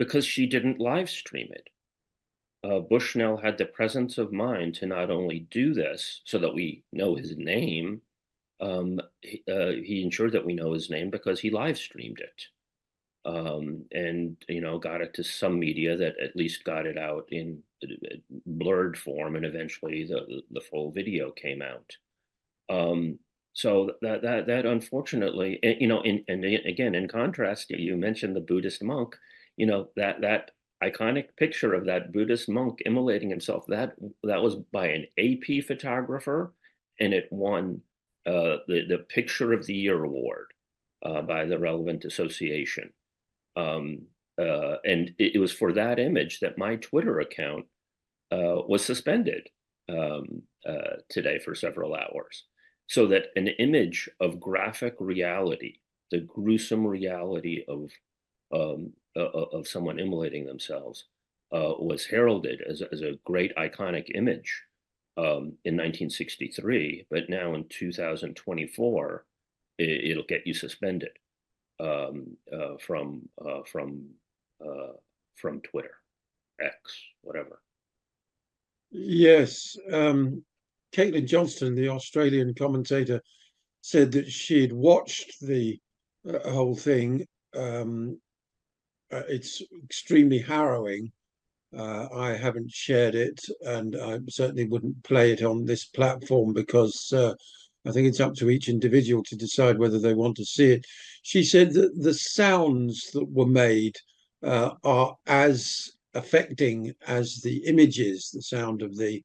because 0.00 0.26
she 0.26 0.46
didn't 0.46 0.80
live 0.80 1.08
stream 1.08 1.50
it. 1.52 1.70
Uh, 2.64 2.80
Bushnell 2.80 3.36
had 3.36 3.56
the 3.56 3.66
presence 3.66 4.18
of 4.18 4.32
mind 4.32 4.74
to 4.74 4.86
not 4.86 5.12
only 5.12 5.46
do 5.48 5.74
this 5.74 6.22
so 6.24 6.38
that 6.40 6.54
we 6.54 6.82
know 6.92 7.14
his 7.14 7.36
name, 7.36 8.02
um, 8.62 9.00
he, 9.20 9.42
uh, 9.50 9.72
he, 9.82 10.02
ensured 10.02 10.32
that 10.32 10.46
we 10.46 10.54
know 10.54 10.72
his 10.72 10.88
name 10.88 11.10
because 11.10 11.40
he 11.40 11.50
live 11.50 11.76
streamed 11.76 12.20
it. 12.20 12.42
Um, 13.24 13.84
and 13.92 14.36
you 14.48 14.60
know 14.60 14.78
got 14.78 15.00
it 15.00 15.14
to 15.14 15.22
some 15.22 15.58
media 15.58 15.96
that 15.96 16.14
at 16.20 16.34
least 16.34 16.64
got 16.64 16.86
it 16.86 16.98
out 16.98 17.26
in 17.30 17.62
uh, 17.84 18.16
blurred 18.46 18.98
form 18.98 19.36
and 19.36 19.44
eventually 19.44 20.02
the 20.02 20.42
the 20.50 20.60
full 20.60 20.90
video 20.90 21.30
came 21.30 21.62
out 21.62 21.96
um, 22.68 23.18
so 23.52 23.92
that 24.00 24.22
that 24.22 24.46
that 24.46 24.66
unfortunately, 24.66 25.58
eh, 25.62 25.74
you 25.78 25.86
know, 25.86 26.00
in, 26.02 26.24
and 26.28 26.44
again, 26.44 26.94
in 26.94 27.06
contrast, 27.08 27.70
you 27.70 27.96
mentioned 27.96 28.34
the 28.34 28.40
Buddhist 28.40 28.82
monk. 28.82 29.16
You 29.56 29.66
know 29.66 29.88
that 29.96 30.22
that 30.22 30.52
iconic 30.82 31.36
picture 31.36 31.74
of 31.74 31.84
that 31.86 32.12
Buddhist 32.12 32.48
monk 32.48 32.80
immolating 32.86 33.28
himself. 33.28 33.64
That 33.68 33.94
that 34.24 34.42
was 34.42 34.56
by 34.72 34.88
an 34.88 35.06
AP 35.18 35.64
photographer, 35.64 36.54
and 36.98 37.12
it 37.12 37.28
won 37.30 37.82
uh, 38.26 38.58
the 38.68 38.84
the 38.88 39.04
Picture 39.08 39.52
of 39.52 39.66
the 39.66 39.74
Year 39.74 40.04
award 40.04 40.52
uh, 41.04 41.22
by 41.22 41.44
the 41.44 41.58
relevant 41.58 42.04
association. 42.04 42.92
Um, 43.56 44.02
uh, 44.40 44.76
and 44.84 45.12
it, 45.18 45.34
it, 45.34 45.38
was 45.38 45.52
for 45.52 45.72
that 45.72 45.98
image 45.98 46.40
that 46.40 46.56
my 46.56 46.76
Twitter 46.76 47.20
account 47.20 47.66
uh, 48.30 48.62
was 48.66 48.82
suspended 48.82 49.46
um, 49.90 50.42
uh, 50.66 50.96
today 51.10 51.38
for 51.38 51.54
several 51.54 51.94
hours 51.94 52.44
so 52.88 53.06
that 53.08 53.26
an 53.36 53.48
image 53.48 54.08
of 54.20 54.40
graphic 54.40 54.94
reality, 55.00 55.80
the 56.10 56.20
gruesome 56.20 56.86
reality 56.86 57.64
of 57.68 57.90
um, 58.54 58.92
uh, 59.16 59.20
of 59.20 59.68
someone 59.68 59.98
immolating 59.98 60.46
themselves, 60.46 61.04
was 61.50 62.06
heralded 62.06 62.62
as, 62.66 62.82
as 62.92 63.02
a 63.02 63.18
great 63.24 63.54
iconic 63.56 64.06
image 64.14 64.62
um, 65.16 65.56
in 65.64 65.76
1963, 65.76 67.06
but 67.10 67.28
now 67.28 67.54
in 67.54 67.64
2024, 67.68 69.24
it, 69.78 70.16
will 70.16 70.24
get 70.28 70.46
you 70.46 70.54
suspended 70.54 71.10
um, 71.80 72.36
uh, 72.52 72.76
from 72.78 73.28
uh, 73.44 73.62
from 73.70 74.06
uh, 74.64 74.92
from 75.34 75.60
Twitter, 75.60 75.94
X, 76.60 76.74
whatever. 77.22 77.60
Yes, 78.90 79.76
um, 79.90 80.44
Caitlin 80.94 81.26
Johnstone, 81.26 81.74
the 81.74 81.88
Australian 81.88 82.54
commentator, 82.54 83.22
said 83.80 84.12
that 84.12 84.30
she 84.30 84.60
had 84.60 84.72
watched 84.72 85.40
the 85.40 85.80
uh, 86.28 86.50
whole 86.50 86.76
thing. 86.76 87.26
Um, 87.54 88.20
uh, 89.12 89.22
it's 89.28 89.62
extremely 89.84 90.38
harrowing. 90.38 91.12
Uh, 91.76 92.06
I 92.14 92.36
haven't 92.36 92.70
shared 92.70 93.14
it, 93.14 93.40
and 93.62 93.96
I 93.96 94.18
certainly 94.28 94.66
wouldn't 94.66 95.02
play 95.04 95.32
it 95.32 95.42
on 95.42 95.64
this 95.64 95.86
platform 95.86 96.52
because 96.52 97.12
uh, 97.12 97.34
I 97.86 97.92
think 97.92 98.06
it's 98.06 98.20
up 98.20 98.34
to 98.36 98.50
each 98.50 98.68
individual 98.68 99.22
to 99.24 99.36
decide 99.36 99.78
whether 99.78 99.98
they 99.98 100.14
want 100.14 100.36
to 100.36 100.44
see 100.44 100.72
it. 100.72 100.86
She 101.22 101.42
said 101.42 101.72
that 101.72 102.00
the 102.00 102.14
sounds 102.14 103.10
that 103.12 103.28
were 103.30 103.46
made 103.46 103.96
uh, 104.42 104.72
are 104.84 105.16
as 105.26 105.90
affecting 106.14 106.92
as 107.06 107.40
the 107.40 107.64
images, 107.66 108.30
the 108.30 108.42
sound 108.42 108.82
of 108.82 108.96
the 108.96 109.22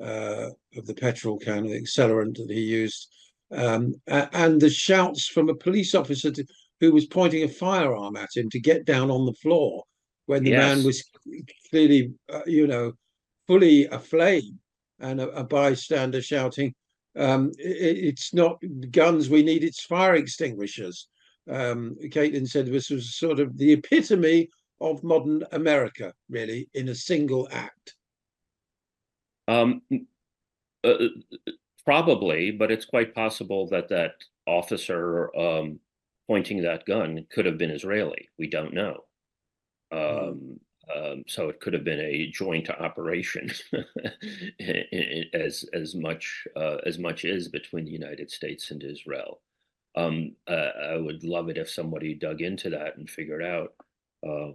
uh, 0.00 0.50
of 0.76 0.86
the 0.86 0.94
petrol 0.94 1.38
can, 1.38 1.66
the 1.66 1.80
accelerant 1.80 2.36
that 2.36 2.50
he 2.50 2.60
used, 2.60 3.08
um, 3.50 3.94
and 4.06 4.60
the 4.60 4.70
shouts 4.70 5.26
from 5.26 5.48
a 5.48 5.54
police 5.54 5.92
officer 5.92 6.30
to, 6.30 6.44
who 6.78 6.92
was 6.92 7.06
pointing 7.06 7.42
a 7.42 7.48
firearm 7.48 8.14
at 8.14 8.28
him 8.36 8.48
to 8.50 8.60
get 8.60 8.84
down 8.84 9.10
on 9.10 9.26
the 9.26 9.32
floor 9.32 9.82
when 10.28 10.44
the 10.44 10.50
yes. 10.50 10.76
man 10.76 10.84
was 10.84 11.02
clearly, 11.70 12.12
uh, 12.30 12.42
you 12.46 12.66
know, 12.66 12.92
fully 13.46 13.86
aflame, 13.86 14.58
and 15.00 15.22
a, 15.22 15.28
a 15.30 15.42
bystander 15.42 16.20
shouting, 16.20 16.74
um, 17.16 17.50
it, 17.58 17.96
"It's 18.08 18.34
not 18.34 18.62
guns 18.90 19.30
we 19.30 19.42
need; 19.42 19.64
it's 19.64 19.82
fire 19.82 20.16
extinguishers." 20.16 21.08
Um, 21.50 21.96
Caitlin 22.02 22.46
said 22.46 22.66
this 22.66 22.90
was 22.90 23.16
sort 23.16 23.40
of 23.40 23.56
the 23.56 23.72
epitome 23.72 24.50
of 24.82 25.02
modern 25.02 25.44
America, 25.52 26.12
really, 26.28 26.68
in 26.74 26.90
a 26.90 26.94
single 26.94 27.48
act. 27.50 27.94
Um, 29.48 29.80
uh, 30.84 31.08
probably, 31.86 32.50
but 32.50 32.70
it's 32.70 32.84
quite 32.84 33.14
possible 33.14 33.66
that 33.68 33.88
that 33.88 34.12
officer 34.46 35.34
um, 35.34 35.80
pointing 36.26 36.60
that 36.62 36.84
gun 36.84 37.24
could 37.30 37.46
have 37.46 37.56
been 37.56 37.70
Israeli. 37.70 38.28
We 38.38 38.46
don't 38.46 38.74
know. 38.74 39.04
Mm-hmm. 39.92 40.28
Um, 40.28 40.60
um, 40.94 41.24
so 41.26 41.48
it 41.48 41.60
could 41.60 41.74
have 41.74 41.84
been 41.84 42.00
a 42.00 42.30
joint 42.30 42.70
operation, 42.70 43.50
as 45.34 45.64
as 45.74 45.94
much 45.94 46.46
uh, 46.56 46.78
as 46.86 46.98
much 46.98 47.24
is 47.24 47.48
between 47.48 47.84
the 47.84 47.90
United 47.90 48.30
States 48.30 48.70
and 48.70 48.82
Israel. 48.82 49.40
Um, 49.96 50.36
uh, 50.46 50.70
I 50.92 50.96
would 50.96 51.24
love 51.24 51.48
it 51.48 51.58
if 51.58 51.68
somebody 51.68 52.14
dug 52.14 52.40
into 52.40 52.70
that 52.70 52.96
and 52.96 53.10
figured 53.10 53.42
out 53.42 53.74
uh, 54.26 54.52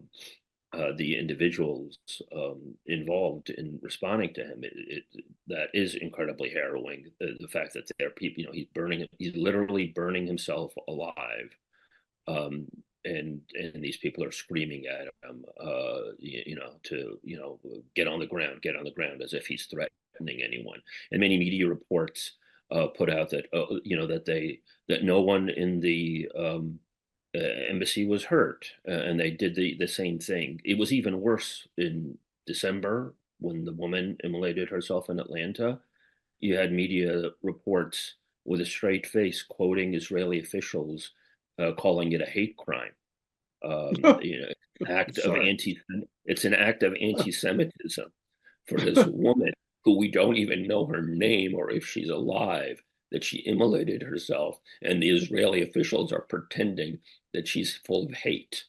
uh, 0.73 0.91
the 0.95 1.17
individuals 1.17 1.97
um, 2.35 2.75
involved 2.87 3.49
in 3.51 3.79
responding 3.81 4.33
to 4.33 4.41
him. 4.43 4.63
It, 4.63 4.73
it, 5.13 5.23
that 5.47 5.67
is 5.73 5.95
incredibly 5.95 6.49
harrowing. 6.49 7.11
The, 7.19 7.37
the, 7.39 7.47
fact 7.47 7.73
that 7.73 7.89
there 7.99 8.07
are 8.07 8.11
people, 8.11 8.41
you 8.41 8.47
know, 8.47 8.53
he's 8.53 8.67
burning, 8.73 9.05
he's 9.19 9.35
literally 9.35 9.87
burning 9.87 10.25
himself 10.25 10.73
alive. 10.87 11.49
Um, 12.27 12.67
and 13.05 13.41
and 13.53 13.83
these 13.83 13.97
people 13.97 14.23
are 14.23 14.31
screaming 14.31 14.85
at 14.87 15.07
him, 15.27 15.45
uh, 15.61 16.11
you, 16.19 16.43
you, 16.45 16.55
know, 16.55 16.73
to 16.83 17.19
you 17.23 17.37
know, 17.37 17.59
get 17.95 18.07
on 18.07 18.19
the 18.19 18.25
ground, 18.25 18.61
get 18.61 18.75
on 18.75 18.83
the 18.83 18.91
ground, 18.91 19.21
as 19.21 19.33
if 19.33 19.45
he's 19.45 19.65
threatening 19.65 20.41
anyone. 20.43 20.81
And 21.11 21.19
many 21.19 21.37
media 21.37 21.67
reports 21.67 22.33
uh, 22.71 22.87
put 22.87 23.09
out 23.09 23.29
that 23.29 23.45
uh, 23.53 23.65
you 23.83 23.97
know 23.97 24.07
that 24.07 24.25
they 24.25 24.59
that 24.87 25.03
no 25.03 25.21
one 25.21 25.49
in 25.49 25.79
the 25.79 26.29
um, 26.37 26.79
uh, 27.35 27.39
embassy 27.69 28.05
was 28.05 28.23
hurt, 28.23 28.65
and 28.85 29.19
they 29.19 29.31
did 29.31 29.55
the 29.55 29.75
the 29.77 29.87
same 29.87 30.19
thing. 30.19 30.59
It 30.63 30.77
was 30.77 30.91
even 30.91 31.21
worse 31.21 31.67
in 31.77 32.17
December 32.45 33.15
when 33.39 33.65
the 33.65 33.73
woman 33.73 34.17
immolated 34.23 34.69
herself 34.69 35.09
in 35.09 35.19
Atlanta. 35.19 35.79
You 36.39 36.57
had 36.57 36.71
media 36.71 37.29
reports 37.41 38.15
with 38.45 38.61
a 38.61 38.65
straight 38.65 39.05
face 39.07 39.41
quoting 39.41 39.93
Israeli 39.93 40.41
officials, 40.41 41.11
uh, 41.59 41.71
calling 41.73 42.11
it 42.11 42.21
a 42.21 42.25
hate 42.25 42.57
crime. 42.57 42.91
Um, 43.63 43.93
you 44.21 44.41
know, 44.41 44.87
act 44.87 45.17
of 45.19 45.35
anti. 45.35 45.79
It's 46.25 46.45
an 46.45 46.53
act 46.53 46.83
of 46.83 46.95
anti-Semitism 47.01 48.11
for 48.67 48.79
this 48.79 49.05
woman 49.07 49.53
who 49.83 49.97
we 49.97 50.09
don't 50.09 50.37
even 50.37 50.67
know 50.67 50.85
her 50.85 51.01
name 51.01 51.53
or 51.55 51.69
if 51.69 51.85
she's 51.85 52.09
alive 52.09 52.81
that 53.11 53.23
she 53.23 53.45
immolated 53.45 54.01
herself, 54.01 54.59
and 54.81 55.01
the 55.01 55.09
Israeli 55.09 55.61
officials 55.61 56.11
are 56.11 56.25
pretending 56.29 56.97
that 57.33 57.47
she's 57.47 57.79
full 57.85 58.07
of 58.07 58.13
hate. 58.13 58.63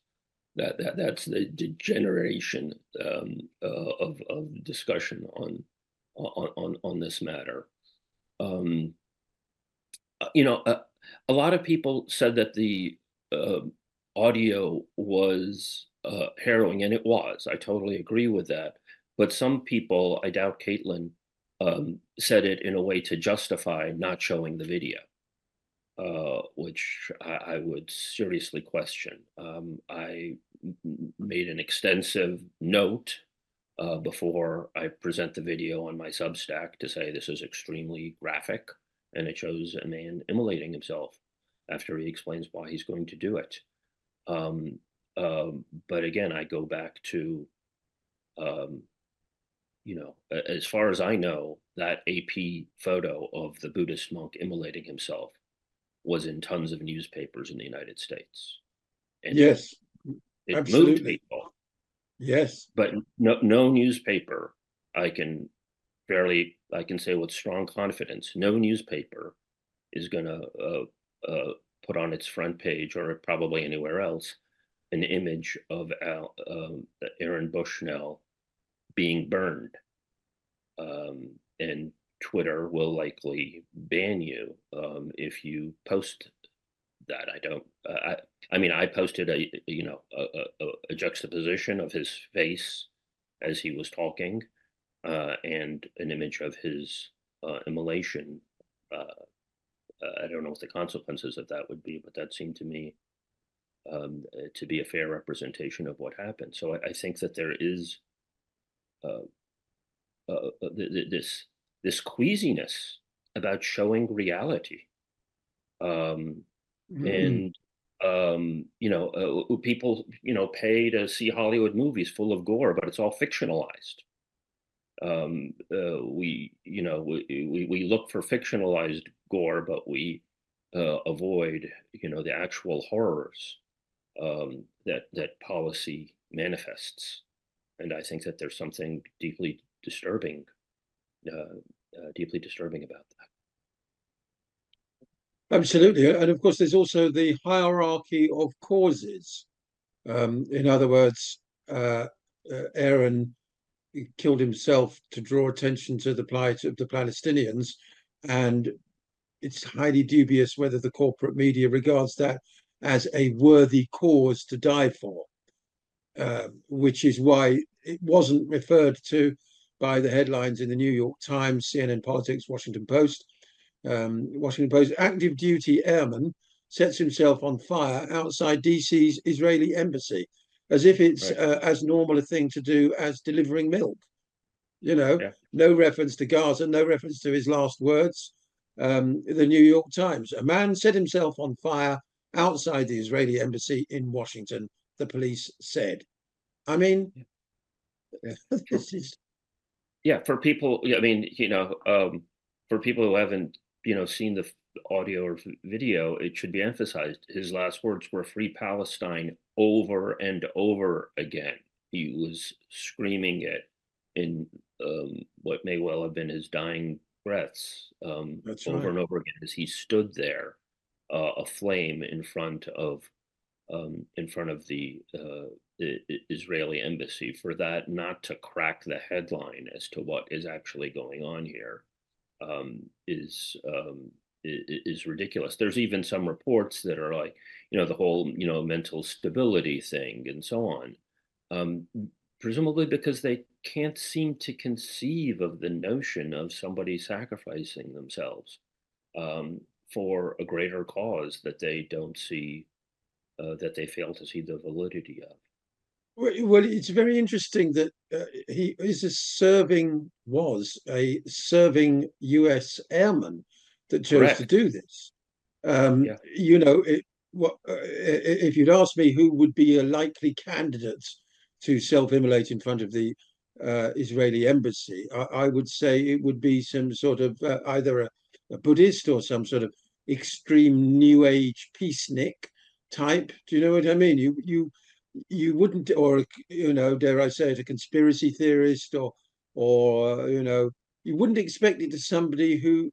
That, 0.56 0.78
that 0.78 0.96
that's 0.96 1.24
the 1.24 1.46
degeneration 1.46 2.74
um, 3.04 3.38
uh, 3.62 3.66
of, 3.98 4.20
of 4.30 4.62
discussion 4.62 5.26
on 5.34 5.64
on 6.14 6.48
on, 6.56 6.76
on 6.84 7.00
this 7.00 7.22
matter. 7.22 7.66
Um, 8.38 8.94
uh, 10.20 10.28
you 10.34 10.44
know, 10.44 10.56
uh, 10.66 10.82
a 11.28 11.32
lot 11.32 11.54
of 11.54 11.62
people 11.62 12.04
said 12.08 12.34
that 12.36 12.54
the 12.54 12.98
uh, 13.32 13.60
audio 14.16 14.82
was 14.96 15.86
uh, 16.04 16.26
harrowing, 16.42 16.82
and 16.82 16.92
it 16.92 17.04
was. 17.04 17.46
I 17.50 17.56
totally 17.56 17.96
agree 17.96 18.28
with 18.28 18.48
that. 18.48 18.74
But 19.16 19.32
some 19.32 19.60
people, 19.60 20.20
I 20.24 20.30
doubt 20.30 20.60
Caitlin, 20.64 21.10
um, 21.60 22.00
said 22.18 22.44
it 22.44 22.62
in 22.62 22.74
a 22.74 22.82
way 22.82 23.00
to 23.02 23.16
justify 23.16 23.92
not 23.96 24.20
showing 24.20 24.58
the 24.58 24.64
video, 24.64 24.98
uh, 25.98 26.42
which 26.56 27.10
I, 27.20 27.34
I, 27.34 27.58
would 27.58 27.90
seriously 27.90 28.60
question. 28.60 29.20
Um, 29.38 29.78
I 29.88 30.34
made 31.18 31.48
an 31.48 31.60
extensive 31.60 32.42
note 32.60 33.16
uh, 33.78 33.96
before 33.98 34.70
I 34.76 34.88
present 34.88 35.34
the 35.34 35.42
video 35.42 35.86
on 35.86 35.96
my 35.96 36.08
Substack 36.08 36.76
to 36.80 36.88
say 36.88 37.10
this 37.10 37.28
is 37.28 37.42
extremely 37.42 38.16
graphic 38.20 38.68
and 39.14 39.28
it 39.28 39.38
shows 39.38 39.76
a 39.82 39.86
man 39.86 40.22
immolating 40.28 40.72
himself 40.72 41.16
after 41.70 41.96
he 41.98 42.06
explains 42.06 42.48
why 42.52 42.68
he's 42.68 42.84
going 42.84 43.06
to 43.06 43.16
do 43.16 43.36
it. 43.36 43.56
Um, 44.26 44.78
um 45.16 45.64
but 45.88 46.04
again, 46.04 46.32
I 46.32 46.44
go 46.44 46.62
back 46.62 47.00
to 47.10 47.46
um, 48.38 48.82
you 49.84 49.96
know, 49.96 50.14
as 50.48 50.66
far 50.66 50.88
as 50.88 51.00
I 51.00 51.16
know, 51.16 51.58
that 51.76 52.00
AP 52.08 52.64
photo 52.78 53.28
of 53.34 53.58
the 53.60 53.68
Buddhist 53.68 54.12
monk 54.12 54.34
immolating 54.40 54.84
himself 54.84 55.30
was 56.04 56.26
in 56.26 56.40
tons 56.40 56.72
of 56.72 56.82
newspapers 56.82 57.50
in 57.50 57.58
the 57.58 57.64
United 57.64 57.98
States. 57.98 58.60
And 59.22 59.36
yes, 59.36 59.74
it, 60.46 60.58
it 60.58 60.70
moved 60.70 61.04
people. 61.04 61.52
Yes, 62.18 62.68
but 62.74 62.94
no, 63.18 63.36
no 63.42 63.70
newspaper 63.70 64.54
I 64.94 65.10
can 65.10 65.48
fairly 66.08 66.56
I 66.74 66.82
can 66.82 66.98
say 66.98 67.14
with 67.14 67.30
strong 67.30 67.66
confidence, 67.66 68.32
no 68.34 68.58
newspaper 68.58 69.34
is 69.92 70.08
going 70.08 70.24
to 70.24 70.40
uh, 70.60 71.30
uh, 71.30 71.52
put 71.86 71.96
on 71.96 72.12
its 72.12 72.26
front 72.26 72.58
page 72.58 72.96
or 72.96 73.14
probably 73.16 73.64
anywhere 73.64 74.00
else 74.00 74.34
an 74.92 75.02
image 75.02 75.58
of 75.70 75.92
Al, 76.02 76.34
um, 76.50 76.86
Aaron 77.20 77.48
Bushnell 77.48 78.20
being 78.94 79.28
burned. 79.28 79.74
Um, 80.78 81.30
and 81.60 81.92
Twitter 82.20 82.68
will 82.68 82.96
likely 82.96 83.64
ban 83.74 84.20
you 84.20 84.54
um, 84.76 85.10
if 85.16 85.44
you 85.44 85.74
post 85.86 86.30
that. 87.08 87.28
I 87.32 87.38
don't. 87.38 87.64
Uh, 87.88 87.92
I, 87.92 88.16
I 88.52 88.58
mean, 88.58 88.72
I 88.72 88.86
posted 88.86 89.28
a 89.30 89.50
you 89.66 89.82
know 89.82 90.00
a, 90.16 90.24
a, 90.64 90.66
a, 90.90 90.94
juxtaposition 90.94 91.80
of 91.80 91.92
his 91.92 92.18
face 92.32 92.86
as 93.42 93.60
he 93.60 93.72
was 93.72 93.90
talking, 93.90 94.42
uh, 95.04 95.36
and 95.44 95.86
an 95.98 96.10
image 96.10 96.40
of 96.40 96.56
his 96.56 97.10
uh, 97.46 97.58
immolation. 97.66 98.40
Uh, 98.92 99.04
uh, 100.02 100.24
I 100.24 100.28
don't 100.28 100.44
know 100.44 100.50
what 100.50 100.60
the 100.60 100.66
consequences 100.66 101.38
of 101.38 101.48
that 101.48 101.68
would 101.68 101.82
be, 101.82 102.00
but 102.02 102.14
that 102.14 102.34
seemed 102.34 102.56
to 102.56 102.64
me 102.64 102.94
um, 103.92 104.24
to 104.54 104.66
be 104.66 104.80
a 104.80 104.84
fair 104.84 105.08
representation 105.08 105.86
of 105.86 105.98
what 105.98 106.14
happened. 106.18 106.54
So 106.54 106.74
I, 106.74 106.88
I 106.88 106.92
think 106.92 107.18
that 107.18 107.34
there 107.34 107.52
is 107.58 107.98
uh, 109.04 109.26
this 110.74 111.44
this 111.82 112.00
queasiness 112.00 112.98
about 113.36 113.62
showing 113.62 114.12
reality, 114.14 114.84
um, 115.82 116.44
mm. 116.90 117.26
and 117.26 117.58
um, 118.02 118.66
you 118.80 118.88
know, 118.88 119.08
uh, 119.10 119.56
people 119.56 120.06
you 120.22 120.32
know 120.32 120.46
pay 120.46 120.88
to 120.90 121.06
see 121.08 121.28
Hollywood 121.28 121.74
movies 121.74 122.10
full 122.10 122.32
of 122.32 122.44
gore, 122.44 122.72
but 122.72 122.88
it's 122.88 122.98
all 122.98 123.12
fictionalized. 123.12 123.96
Um, 125.02 125.54
uh, 125.72 126.04
we 126.04 126.52
you 126.64 126.82
know 126.82 127.02
we, 127.02 127.24
we, 127.28 127.66
we 127.68 127.88
look 127.88 128.10
for 128.10 128.22
fictionalized 128.22 129.06
gore, 129.30 129.62
but 129.62 129.88
we 129.88 130.22
uh, 130.74 130.98
avoid 131.06 131.68
you 131.92 132.08
know 132.08 132.22
the 132.22 132.32
actual 132.32 132.82
horrors 132.88 133.58
um, 134.20 134.64
that 134.86 135.04
that 135.12 135.40
policy 135.40 136.14
manifests 136.32 137.22
and 137.78 137.92
I 137.92 138.00
think 138.00 138.22
that 138.24 138.38
there's 138.38 138.56
something 138.56 139.02
deeply 139.20 139.60
disturbing, 139.82 140.44
uh, 141.30 141.56
uh, 141.98 142.10
deeply 142.14 142.38
disturbing 142.38 142.84
about 142.84 143.04
that. 145.50 145.56
Absolutely, 145.56 146.10
and 146.10 146.30
of 146.30 146.40
course, 146.40 146.58
there's 146.58 146.74
also 146.74 147.10
the 147.10 147.36
hierarchy 147.44 148.28
of 148.32 148.52
causes. 148.60 149.46
Um, 150.08 150.46
in 150.50 150.66
other 150.66 150.88
words, 150.88 151.38
uh, 151.70 152.06
uh 152.52 152.62
Aaron 152.74 153.34
killed 154.18 154.40
himself 154.40 155.00
to 155.12 155.20
draw 155.20 155.48
attention 155.48 155.98
to 155.98 156.14
the 156.14 156.24
plight 156.24 156.64
of 156.64 156.76
the 156.76 156.86
Palestinians, 156.86 157.74
and 158.28 158.72
it's 159.42 159.64
highly 159.64 160.02
dubious 160.02 160.56
whether 160.56 160.78
the 160.78 160.90
corporate 160.90 161.36
media 161.36 161.68
regards 161.68 162.14
that 162.16 162.40
as 162.82 163.08
a 163.14 163.30
worthy 163.30 163.86
cause 163.92 164.44
to 164.44 164.56
die 164.56 164.90
for. 164.90 165.24
Um, 166.16 166.62
which 166.68 167.04
is 167.04 167.18
why 167.18 167.58
it 167.82 168.00
wasn't 168.00 168.48
referred 168.48 168.96
to 169.06 169.34
by 169.80 169.98
the 169.98 170.10
headlines 170.10 170.60
in 170.60 170.68
the 170.68 170.76
New 170.76 170.92
York 170.92 171.18
Times, 171.18 171.72
CNN 171.74 172.04
Politics, 172.04 172.48
Washington 172.48 172.86
Post, 172.86 173.24
um, 173.84 174.28
Washington 174.40 174.70
Post, 174.70 174.92
active 174.96 175.36
duty 175.36 175.84
airman 175.84 176.32
sets 176.68 176.98
himself 176.98 177.42
on 177.42 177.58
fire 177.58 178.06
outside 178.12 178.62
DC's 178.62 179.20
Israeli 179.24 179.74
embassy, 179.74 180.28
as 180.70 180.84
if 180.84 181.00
it's 181.00 181.30
right. 181.30 181.38
uh, 181.38 181.58
as 181.62 181.82
normal 181.82 182.18
a 182.18 182.22
thing 182.22 182.48
to 182.50 182.60
do 182.60 182.94
as 182.98 183.20
delivering 183.20 183.70
milk. 183.70 183.98
You 184.80 184.94
know, 184.94 185.18
yeah. 185.20 185.30
no 185.52 185.72
reference 185.72 186.14
to 186.16 186.26
Gaza, 186.26 186.66
no 186.66 186.84
reference 186.84 187.20
to 187.20 187.32
his 187.32 187.48
last 187.48 187.80
words. 187.80 188.32
Um, 188.78 189.22
the 189.26 189.46
New 189.46 189.62
York 189.62 189.86
Times, 189.94 190.32
a 190.32 190.42
man 190.42 190.74
set 190.74 190.94
himself 190.94 191.38
on 191.38 191.56
fire 191.62 192.00
outside 192.34 192.88
the 192.88 192.98
Israeli 192.98 193.40
embassy 193.40 193.86
in 193.90 194.10
Washington, 194.10 194.68
the 194.98 195.06
police 195.06 195.50
said. 195.60 196.02
I 196.66 196.76
mean, 196.76 197.12
this 198.70 198.92
is. 198.92 199.16
Yeah, 200.02 200.20
for 200.26 200.36
people, 200.36 200.82
I 200.84 201.00
mean, 201.00 201.28
you 201.32 201.48
know, 201.48 201.74
um, 201.86 202.22
for 202.68 202.78
people 202.78 203.04
who 203.04 203.14
haven't, 203.14 203.56
you 203.84 203.94
know, 203.94 204.04
seen 204.04 204.34
the 204.34 204.50
audio 204.90 205.24
or 205.26 205.38
video, 205.64 206.16
it 206.16 206.36
should 206.36 206.52
be 206.52 206.62
emphasized 206.62 207.20
his 207.28 207.52
last 207.52 207.84
words 207.84 208.08
were 208.12 208.24
free 208.24 208.50
Palestine 208.50 209.36
over 209.56 210.12
and 210.12 210.46
over 210.56 211.10
again. 211.16 211.56
He 211.90 212.14
was 212.16 212.52
screaming 212.70 213.42
it 213.42 213.68
in 214.16 214.46
um, 214.84 215.22
what 215.42 215.64
may 215.64 215.78
well 215.78 216.02
have 216.02 216.14
been 216.14 216.28
his 216.28 216.48
dying 216.48 216.98
breaths 217.24 217.92
um, 218.04 218.42
over 218.66 218.78
right. 218.78 218.88
and 218.88 218.98
over 218.98 219.16
again 219.16 219.34
as 219.42 219.52
he 219.52 219.66
stood 219.66 220.12
there, 220.14 220.56
uh, 221.12 221.32
aflame 221.36 222.02
in 222.02 222.22
front 222.22 222.66
of 222.68 223.08
um, 223.72 224.04
in 224.16 224.28
front 224.28 224.50
of 224.50 224.66
the, 224.66 225.00
uh, 225.14 225.48
the 225.78 226.00
Israeli 226.28 226.82
embassy. 226.82 227.32
For 227.32 227.54
that 227.54 227.88
not 227.88 228.22
to 228.24 228.34
crack 228.36 228.84
the 228.84 228.98
headline 229.08 229.68
as 229.74 229.88
to 229.90 230.00
what 230.00 230.28
is 230.30 230.46
actually 230.46 230.90
going 230.90 231.22
on 231.22 231.46
here 231.46 231.84
um, 232.42 232.82
is 233.06 233.56
um, 233.66 234.10
is 234.44 235.06
ridiculous. 235.06 235.56
There's 235.56 235.78
even 235.78 236.04
some 236.04 236.28
reports 236.28 236.82
that 236.82 236.98
are 236.98 237.14
like, 237.14 237.34
you 237.70 237.78
know, 237.78 237.86
the 237.86 237.94
whole, 237.94 238.30
you 238.36 238.46
know, 238.46 238.62
mental 238.62 239.02
stability 239.02 239.80
thing 239.80 240.28
and 240.28 240.44
so 240.44 240.66
on. 240.66 240.96
Um, 241.50 241.86
presumably 242.40 242.86
because 242.86 243.22
they 243.22 243.44
can't 243.64 243.96
seem 243.96 244.34
to 244.34 244.52
conceive 244.52 245.40
of 245.40 245.60
the 245.60 245.70
notion 245.70 246.34
of 246.34 246.52
somebody 246.52 246.98
sacrificing 246.98 247.92
themselves 247.94 248.58
um, 249.16 249.60
for 249.92 250.36
a 250.40 250.44
greater 250.44 250.84
cause 250.84 251.40
that 251.44 251.58
they 251.58 251.86
don't 251.90 252.18
see, 252.18 252.66
uh, 253.42 253.54
that 253.60 253.74
they 253.74 253.86
fail 253.86 254.12
to 254.12 254.26
see 254.26 254.42
the 254.42 254.58
validity 254.58 255.22
of. 255.22 255.36
Well, 256.16 256.64
it's 256.64 256.90
very 256.90 257.18
interesting 257.18 257.72
that 257.72 257.92
uh, 258.14 258.26
he 258.46 258.76
is 258.78 259.02
a 259.02 259.10
serving, 259.10 260.10
was 260.26 260.78
a 260.88 261.20
serving 261.26 262.08
U.S. 262.20 262.78
airman 262.90 263.44
that 263.90 264.04
chose 264.04 264.20
Correct. 264.20 264.38
to 264.38 264.46
do 264.46 264.70
this. 264.70 265.12
Um, 265.64 266.04
yeah. 266.04 266.16
You 266.34 266.58
know, 266.58 266.82
it, 266.82 267.04
what, 267.32 267.54
uh, 267.68 267.76
if 267.82 268.56
you'd 268.56 268.68
asked 268.68 268.96
me 268.96 269.12
who 269.12 269.32
would 269.32 269.54
be 269.54 269.78
a 269.78 269.82
likely 269.82 270.34
candidate 270.34 271.04
to 271.62 271.80
self-immolate 271.80 272.50
in 272.50 272.60
front 272.60 272.82
of 272.82 272.92
the 272.92 273.14
uh, 273.62 273.90
Israeli 273.96 274.46
embassy, 274.46 275.08
I, 275.14 275.22
I, 275.32 275.48
would 275.48 275.68
say 275.68 276.00
it 276.00 276.22
would 276.22 276.40
be 276.40 276.60
some 276.60 276.92
sort 276.92 277.20
of 277.20 277.40
uh, 277.42 277.60
either 277.68 278.02
a, 278.02 278.08
a, 278.52 278.58
Buddhist 278.58 279.08
or 279.08 279.22
some 279.22 279.44
sort 279.44 279.62
of 279.62 279.72
extreme 280.08 280.98
New 280.98 281.24
Age 281.24 281.70
peacenik 281.80 282.48
type. 282.90 283.32
Do 283.46 283.56
you 283.56 283.62
know 283.64 283.72
what 283.72 283.88
I 283.88 283.94
mean? 283.94 284.18
You 284.18 284.36
you 284.44 284.70
you 285.28 285.56
wouldn't, 285.56 285.90
or 285.96 286.24
you 286.48 286.72
know, 286.72 286.96
dare 286.96 287.20
I 287.20 287.28
say 287.28 287.52
it, 287.52 287.60
a 287.60 287.64
conspiracy 287.64 288.30
theorist, 288.30 288.94
or 288.94 289.12
or 289.54 290.28
you 290.28 290.42
know, 290.42 290.70
you 291.04 291.16
wouldn't 291.16 291.38
expect 291.38 291.80
it 291.80 291.92
to 291.92 291.98
somebody 291.98 292.58
who 292.58 292.90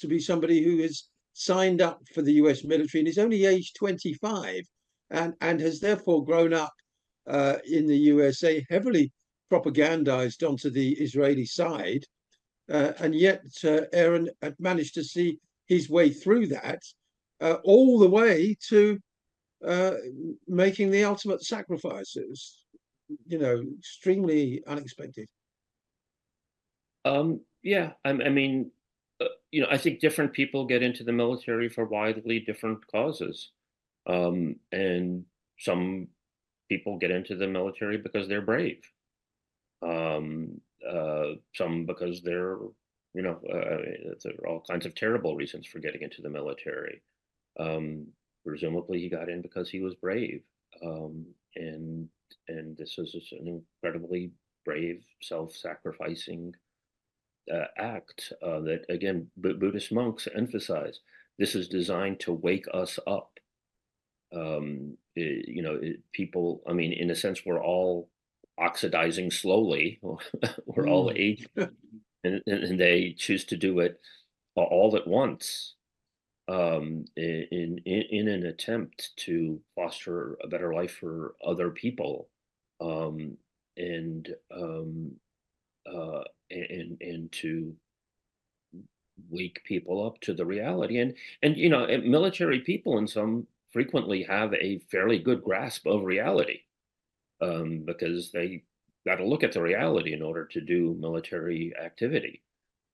to 0.00 0.08
be 0.08 0.18
somebody 0.18 0.62
who 0.62 0.78
has 0.82 1.08
signed 1.32 1.80
up 1.80 2.00
for 2.14 2.22
the 2.22 2.34
U.S. 2.34 2.64
military 2.64 3.00
and 3.00 3.08
is 3.08 3.18
only 3.18 3.44
age 3.46 3.72
25, 3.74 4.62
and 5.10 5.34
and 5.40 5.60
has 5.60 5.80
therefore 5.80 6.24
grown 6.24 6.52
up 6.52 6.72
uh, 7.26 7.56
in 7.70 7.86
the 7.86 7.96
USA, 7.96 8.64
heavily 8.70 9.12
propagandized 9.52 10.48
onto 10.48 10.70
the 10.70 10.92
Israeli 10.94 11.44
side, 11.44 12.04
uh, 12.70 12.92
and 12.98 13.14
yet 13.14 13.42
uh, 13.64 13.82
Aaron 13.92 14.30
had 14.42 14.54
managed 14.58 14.94
to 14.94 15.04
see 15.04 15.38
his 15.66 15.88
way 15.88 16.10
through 16.10 16.46
that 16.48 16.82
uh, 17.40 17.56
all 17.64 17.98
the 17.98 18.08
way 18.08 18.56
to 18.68 18.98
uh, 19.66 19.92
making 20.46 20.90
the 20.90 21.04
ultimate 21.04 21.42
sacrifices. 21.42 22.64
You 23.26 23.38
know, 23.38 23.62
extremely 23.78 24.62
unexpected. 24.66 25.26
Um, 27.04 27.40
yeah, 27.62 27.92
I, 28.04 28.10
I 28.10 28.28
mean, 28.28 28.70
you 29.52 29.62
know, 29.62 29.68
I 29.70 29.78
think 29.78 30.00
different 30.00 30.32
people 30.32 30.64
get 30.66 30.82
into 30.82 31.04
the 31.04 31.12
military 31.12 31.68
for 31.68 31.84
widely 31.84 32.40
different 32.40 32.86
causes, 32.86 33.50
um, 34.06 34.56
and 34.72 35.24
some 35.58 36.08
people 36.68 36.98
get 36.98 37.10
into 37.10 37.36
the 37.36 37.48
military 37.48 37.98
because 37.98 38.28
they're 38.28 38.42
brave. 38.42 38.80
Um, 39.82 40.60
uh, 40.88 41.34
some 41.54 41.84
because 41.84 42.22
they're, 42.22 42.56
you 43.14 43.22
know, 43.22 43.40
uh, 43.52 44.14
there 44.22 44.34
are 44.42 44.48
all 44.48 44.64
kinds 44.70 44.86
of 44.86 44.94
terrible 44.94 45.34
reasons 45.36 45.66
for 45.66 45.78
getting 45.78 46.02
into 46.02 46.22
the 46.22 46.30
military. 46.30 47.02
Um, 47.58 48.06
presumably, 48.46 49.00
he 49.00 49.08
got 49.08 49.28
in 49.28 49.42
because 49.42 49.68
he 49.68 49.80
was 49.80 49.94
brave, 49.96 50.42
um, 50.84 51.26
and 51.56 52.08
and 52.48 52.76
this 52.76 52.98
is 52.98 53.14
an 53.32 53.62
incredibly 53.82 54.30
brave, 54.64 55.02
self-sacrificing 55.22 56.54
uh, 57.52 57.66
act 57.76 58.32
uh, 58.42 58.60
that, 58.60 58.84
again, 58.88 59.30
B- 59.40 59.52
Buddhist 59.52 59.92
monks 59.92 60.28
emphasize. 60.34 61.00
This 61.38 61.54
is 61.54 61.68
designed 61.68 62.20
to 62.20 62.32
wake 62.32 62.66
us 62.72 62.98
up 63.06 63.40
um, 64.34 64.96
it, 65.16 65.48
you 65.48 65.62
know, 65.62 65.78
it, 65.80 66.00
people, 66.12 66.62
I 66.66 66.72
mean, 66.72 66.92
in 66.92 67.10
a 67.10 67.14
sense, 67.14 67.44
we're 67.44 67.62
all 67.62 68.08
oxidizing 68.58 69.30
slowly, 69.30 69.98
we're 70.02 70.84
mm. 70.84 70.90
all 70.90 71.12
aging, 71.14 71.46
and, 72.24 72.42
and, 72.46 72.78
they 72.78 73.14
choose 73.18 73.44
to 73.46 73.56
do 73.56 73.80
it 73.80 74.00
all 74.54 74.94
at 74.94 75.06
once 75.06 75.74
um, 76.48 77.04
in, 77.16 77.80
in, 77.86 78.02
in 78.10 78.28
an 78.28 78.46
attempt 78.46 79.10
to 79.16 79.60
foster 79.74 80.36
a 80.42 80.48
better 80.48 80.74
life 80.74 80.98
for 81.00 81.34
other 81.44 81.70
people. 81.70 82.28
Um, 82.80 83.36
and 83.76 84.28
um, 84.54 85.12
uh, 85.86 86.22
and 86.50 86.96
and 87.00 87.32
to 87.32 87.74
wake 89.28 89.62
people 89.64 90.04
up 90.06 90.18
to 90.20 90.32
the 90.32 90.44
reality 90.44 90.98
and 90.98 91.14
and 91.42 91.56
you 91.56 91.68
know 91.68 91.86
military 91.98 92.60
people 92.60 92.96
in 92.98 93.06
some 93.06 93.46
frequently 93.70 94.22
have 94.22 94.52
a 94.54 94.78
fairly 94.90 95.18
good 95.18 95.42
grasp 95.42 95.86
of 95.86 96.04
reality 96.04 96.60
um, 97.40 97.82
because 97.84 98.30
they 98.32 98.62
got 99.06 99.16
to 99.16 99.26
look 99.26 99.42
at 99.42 99.52
the 99.52 99.62
reality 99.62 100.12
in 100.12 100.22
order 100.22 100.44
to 100.44 100.60
do 100.60 100.96
military 100.98 101.72
activity. 101.82 102.42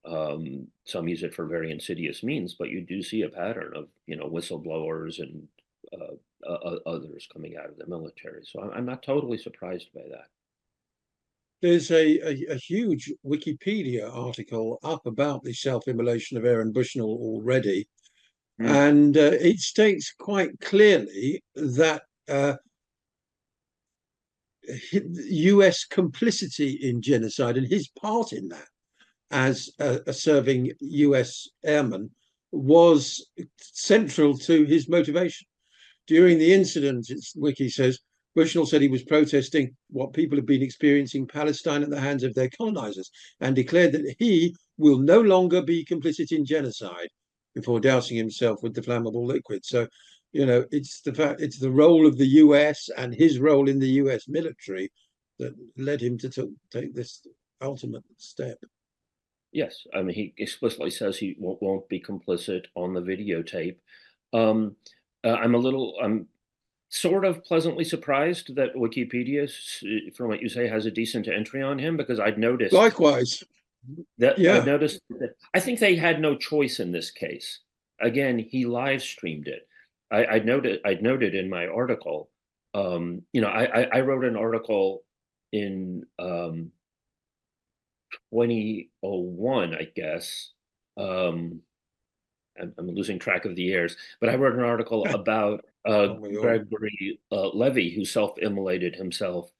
Um, 0.05 0.69
some 0.85 1.09
use 1.09 1.25
it 1.25 1.35
for 1.35 1.47
very 1.47 1.73
insidious 1.73 2.23
means, 2.23 2.55
but 2.55 2.71
you 2.71 2.81
do 2.81 3.03
see 3.03 3.23
a 3.23 3.29
pattern 3.29 3.73
of 3.75 3.89
you 4.07 4.17
know 4.17 4.29
whistleblowers 4.29 5.19
and 5.19 5.49
uh, 5.93 6.49
uh, 6.49 6.79
others 6.87 7.29
coming 7.33 7.57
out 7.57 7.71
of 7.71 7.77
the 7.77 7.87
military. 7.87 8.45
So 8.45 8.71
I'm 8.73 8.87
not 8.87 9.03
totally 9.03 9.39
surprised 9.39 9.89
by 9.95 10.03
that. 10.11 10.29
There's 11.63 11.91
a, 11.91 12.19
a, 12.21 12.55
a 12.55 12.57
huge 12.57 13.13
Wikipedia 13.25 14.15
article 14.15 14.79
up 14.83 15.07
about 15.07 15.43
the 15.43 15.53
self-immolation 15.53 16.37
of 16.37 16.45
Aaron 16.45 16.73
Bushnell 16.73 17.07
already. 17.07 17.89
Mm. 18.61 18.89
And 18.89 19.17
uh, 19.17 19.33
it 19.41 19.59
states 19.61 20.13
quite 20.19 20.59
clearly 20.61 21.43
that 21.55 22.03
uh, 22.29 22.55
US 25.03 25.85
complicity 25.85 26.79
in 26.83 27.01
genocide 27.01 27.57
and 27.57 27.67
his 27.67 27.89
part 27.89 28.33
in 28.33 28.49
that 28.49 28.69
as 29.31 29.71
a, 29.79 30.01
a 30.07 30.13
serving 30.13 30.73
US 30.81 31.49
airman 31.65 32.11
was 32.53 33.29
central 33.59 34.37
to 34.39 34.65
his 34.65 34.89
motivation. 34.89 35.47
During 36.07 36.39
the 36.39 36.53
incident, 36.53 37.07
it's 37.11 37.35
Wiki 37.35 37.69
says, 37.69 37.99
Bushnell 38.37 38.67
said 38.67 38.83
he 38.83 38.89
was 38.89 39.03
protesting 39.03 39.75
what 39.89 40.13
people 40.13 40.37
have 40.37 40.45
been 40.45 40.63
experiencing 40.63 41.27
Palestine 41.27 41.83
at 41.83 41.89
the 41.89 41.99
hands 41.99 42.23
of 42.23 42.35
their 42.35 42.51
colonizers 42.51 43.11
and 43.41 43.57
declared 43.57 43.93
that 43.93 44.15
he 44.19 44.55
will 44.77 44.99
no 44.99 45.23
longer 45.23 45.63
be 45.63 45.87
complicit 45.87 46.31
in 46.33 46.45
genocide 46.45 47.09
before 47.55 47.81
dousing 47.81 48.15
himself 48.15 48.63
with 48.63 48.75
the 48.75 48.83
flammable 48.83 49.27
liquid. 49.27 49.65
So, 49.65 49.89
you 50.33 50.45
know, 50.45 50.67
it's 50.71 51.01
the 51.01 51.15
fact 51.15 51.41
it's 51.41 51.59
the 51.59 51.71
role 51.71 52.07
of 52.07 52.19
the 52.19 52.27
U.S. 52.45 52.91
and 52.99 53.15
his 53.15 53.39
role 53.39 53.71
in 53.71 53.79
the 53.79 53.89
U.S. 54.03 54.29
military 54.29 54.93
that 55.39 55.55
led 55.79 56.03
him 56.03 56.19
to 56.19 56.29
t- 56.29 56.55
take 56.71 56.95
this 56.95 57.27
ultimate 57.63 58.05
step. 58.19 58.59
Yes, 59.53 59.87
I 59.95 60.03
mean 60.03 60.15
he 60.15 60.35
explicitly 60.37 60.91
says 60.91 61.17
he 61.17 61.37
won't, 61.39 61.63
won't 61.63 61.89
be 61.89 62.01
complicit 62.01 62.67
on 62.75 62.93
the 62.93 63.01
videotape. 63.01 63.77
Um, 64.35 64.77
uh, 65.25 65.37
I'm 65.37 65.55
a 65.55 65.59
little, 65.59 65.95
I'm 66.03 66.29
sort 66.89 67.25
of 67.25 67.45
pleasantly 67.45 67.85
surprised 67.85 68.55
that 68.57 68.75
Wikipedia, 68.75 69.51
from 70.15 70.29
what 70.29 70.43
you 70.43 70.49
say, 70.49 70.69
has 70.69 70.87
a 70.87 70.91
decent 70.91 71.29
entry 71.29 71.63
on 71.63 71.79
him 71.79 71.97
because 71.97 72.21
I'd 72.21 72.39
noticed. 72.39 72.73
Likewise. 72.73 73.43
That 74.19 74.39
Yeah. 74.39 74.61
I 74.61 74.65
noticed. 74.65 75.01
That, 75.11 75.35
I 75.55 75.61
think 75.61 75.79
they 75.79 75.97
had 75.97 76.21
no 76.21 76.37
choice 76.37 76.81
in 76.81 76.93
this 76.93 77.11
case. 77.11 77.61
Again, 78.01 78.39
he 78.39 78.67
live 78.67 79.03
streamed 79.03 79.49
it. 79.49 79.67
I, 80.11 80.27
I 80.27 80.39
noted. 80.41 80.81
I 80.85 80.95
noted 80.95 81.35
in 81.35 81.49
my 81.49 81.67
article. 81.67 82.31
Um, 82.75 83.23
you 83.33 83.41
know, 83.41 83.49
I, 83.49 83.65
I, 83.65 83.89
I 83.95 84.01
wrote 84.01 84.25
an 84.25 84.37
article 84.37 85.03
in 85.53 86.05
um, 86.19 86.71
2001, 88.33 89.75
I 89.75 89.89
guess. 89.95 90.51
Um, 90.97 91.63
I'm, 92.61 92.75
I'm 92.79 92.91
losing 92.91 93.19
track 93.19 93.45
of 93.45 93.57
the 93.57 93.63
years, 93.63 93.97
but 94.21 94.29
I 94.29 94.37
wrote 94.37 94.55
an 94.55 94.65
article 94.65 95.07
about 95.15 95.65
uh, 95.87 96.17
Oh, 96.23 96.41
Gregory 96.41 97.21
uh, 97.33 97.49
Levey, 97.49 97.91
who 97.91 98.05
self-immolated 98.05 98.95
himself 98.97 99.51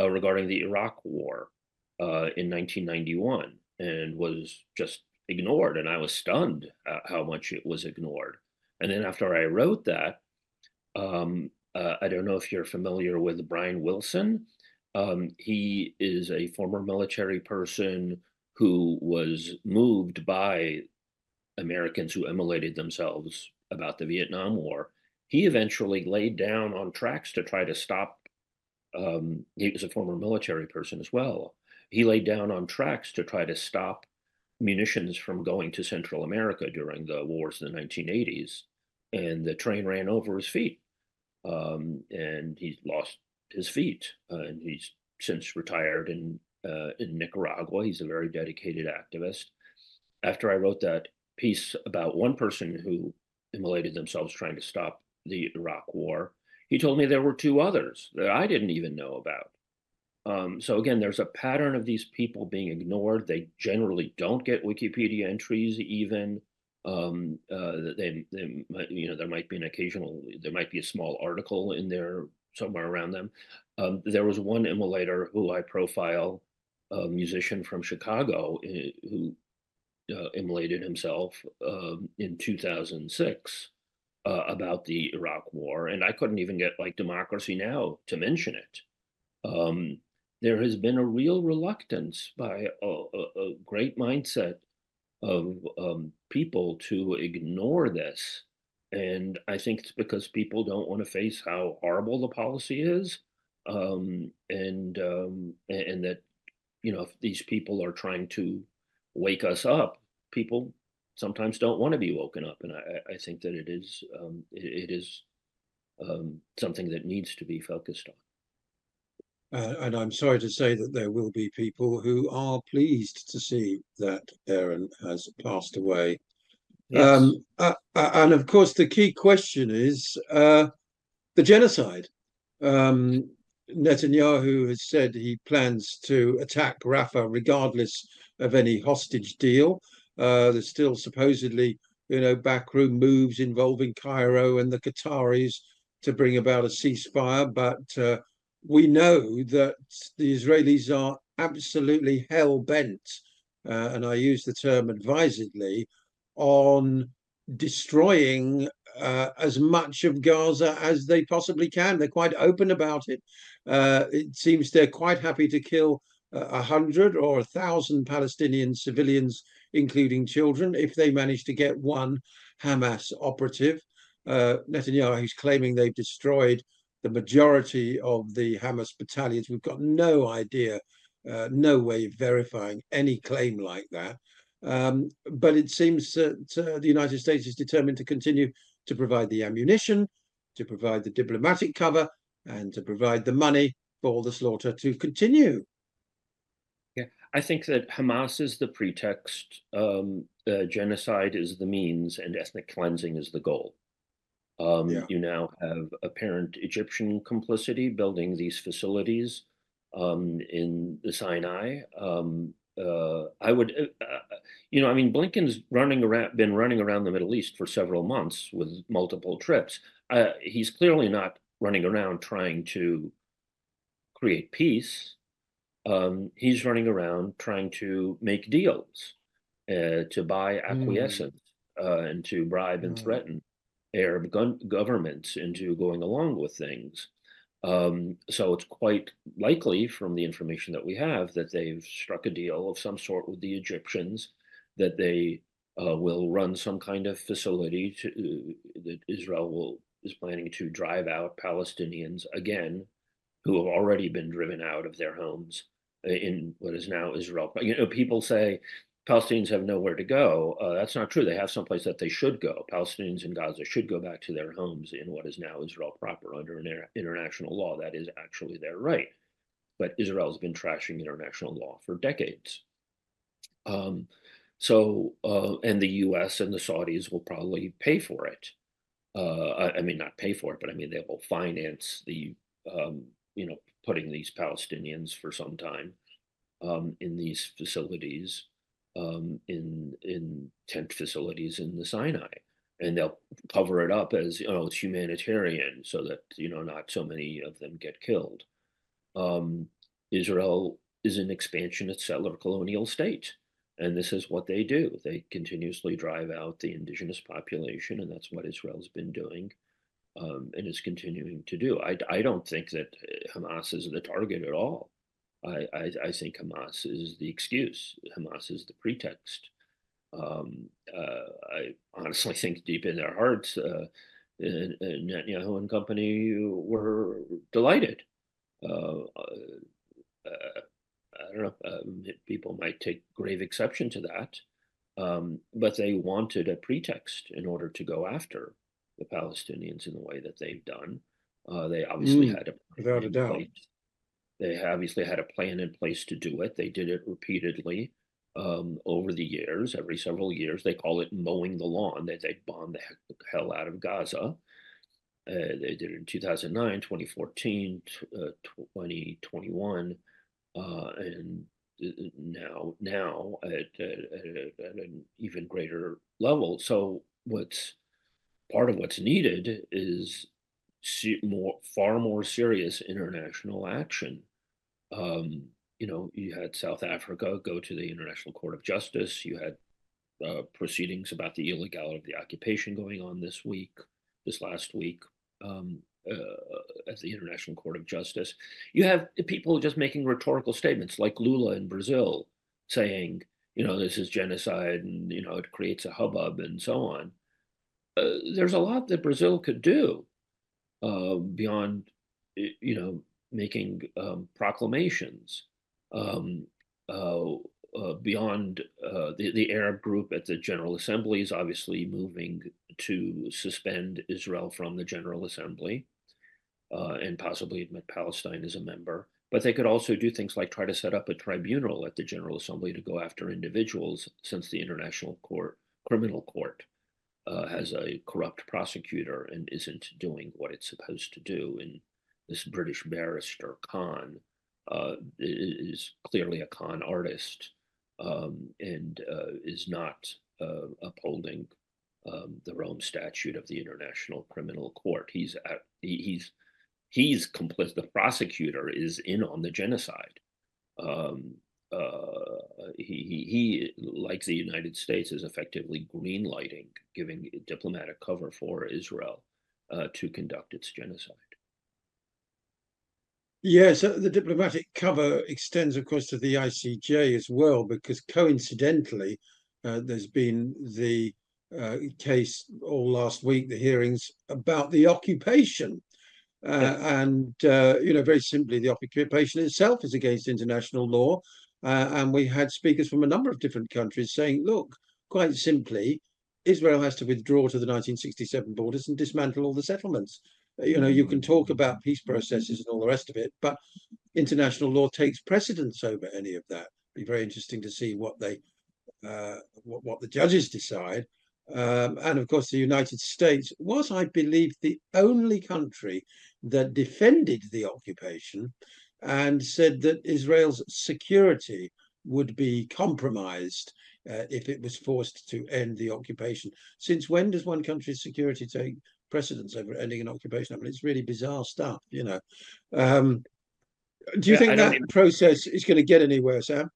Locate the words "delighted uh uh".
327.52-330.60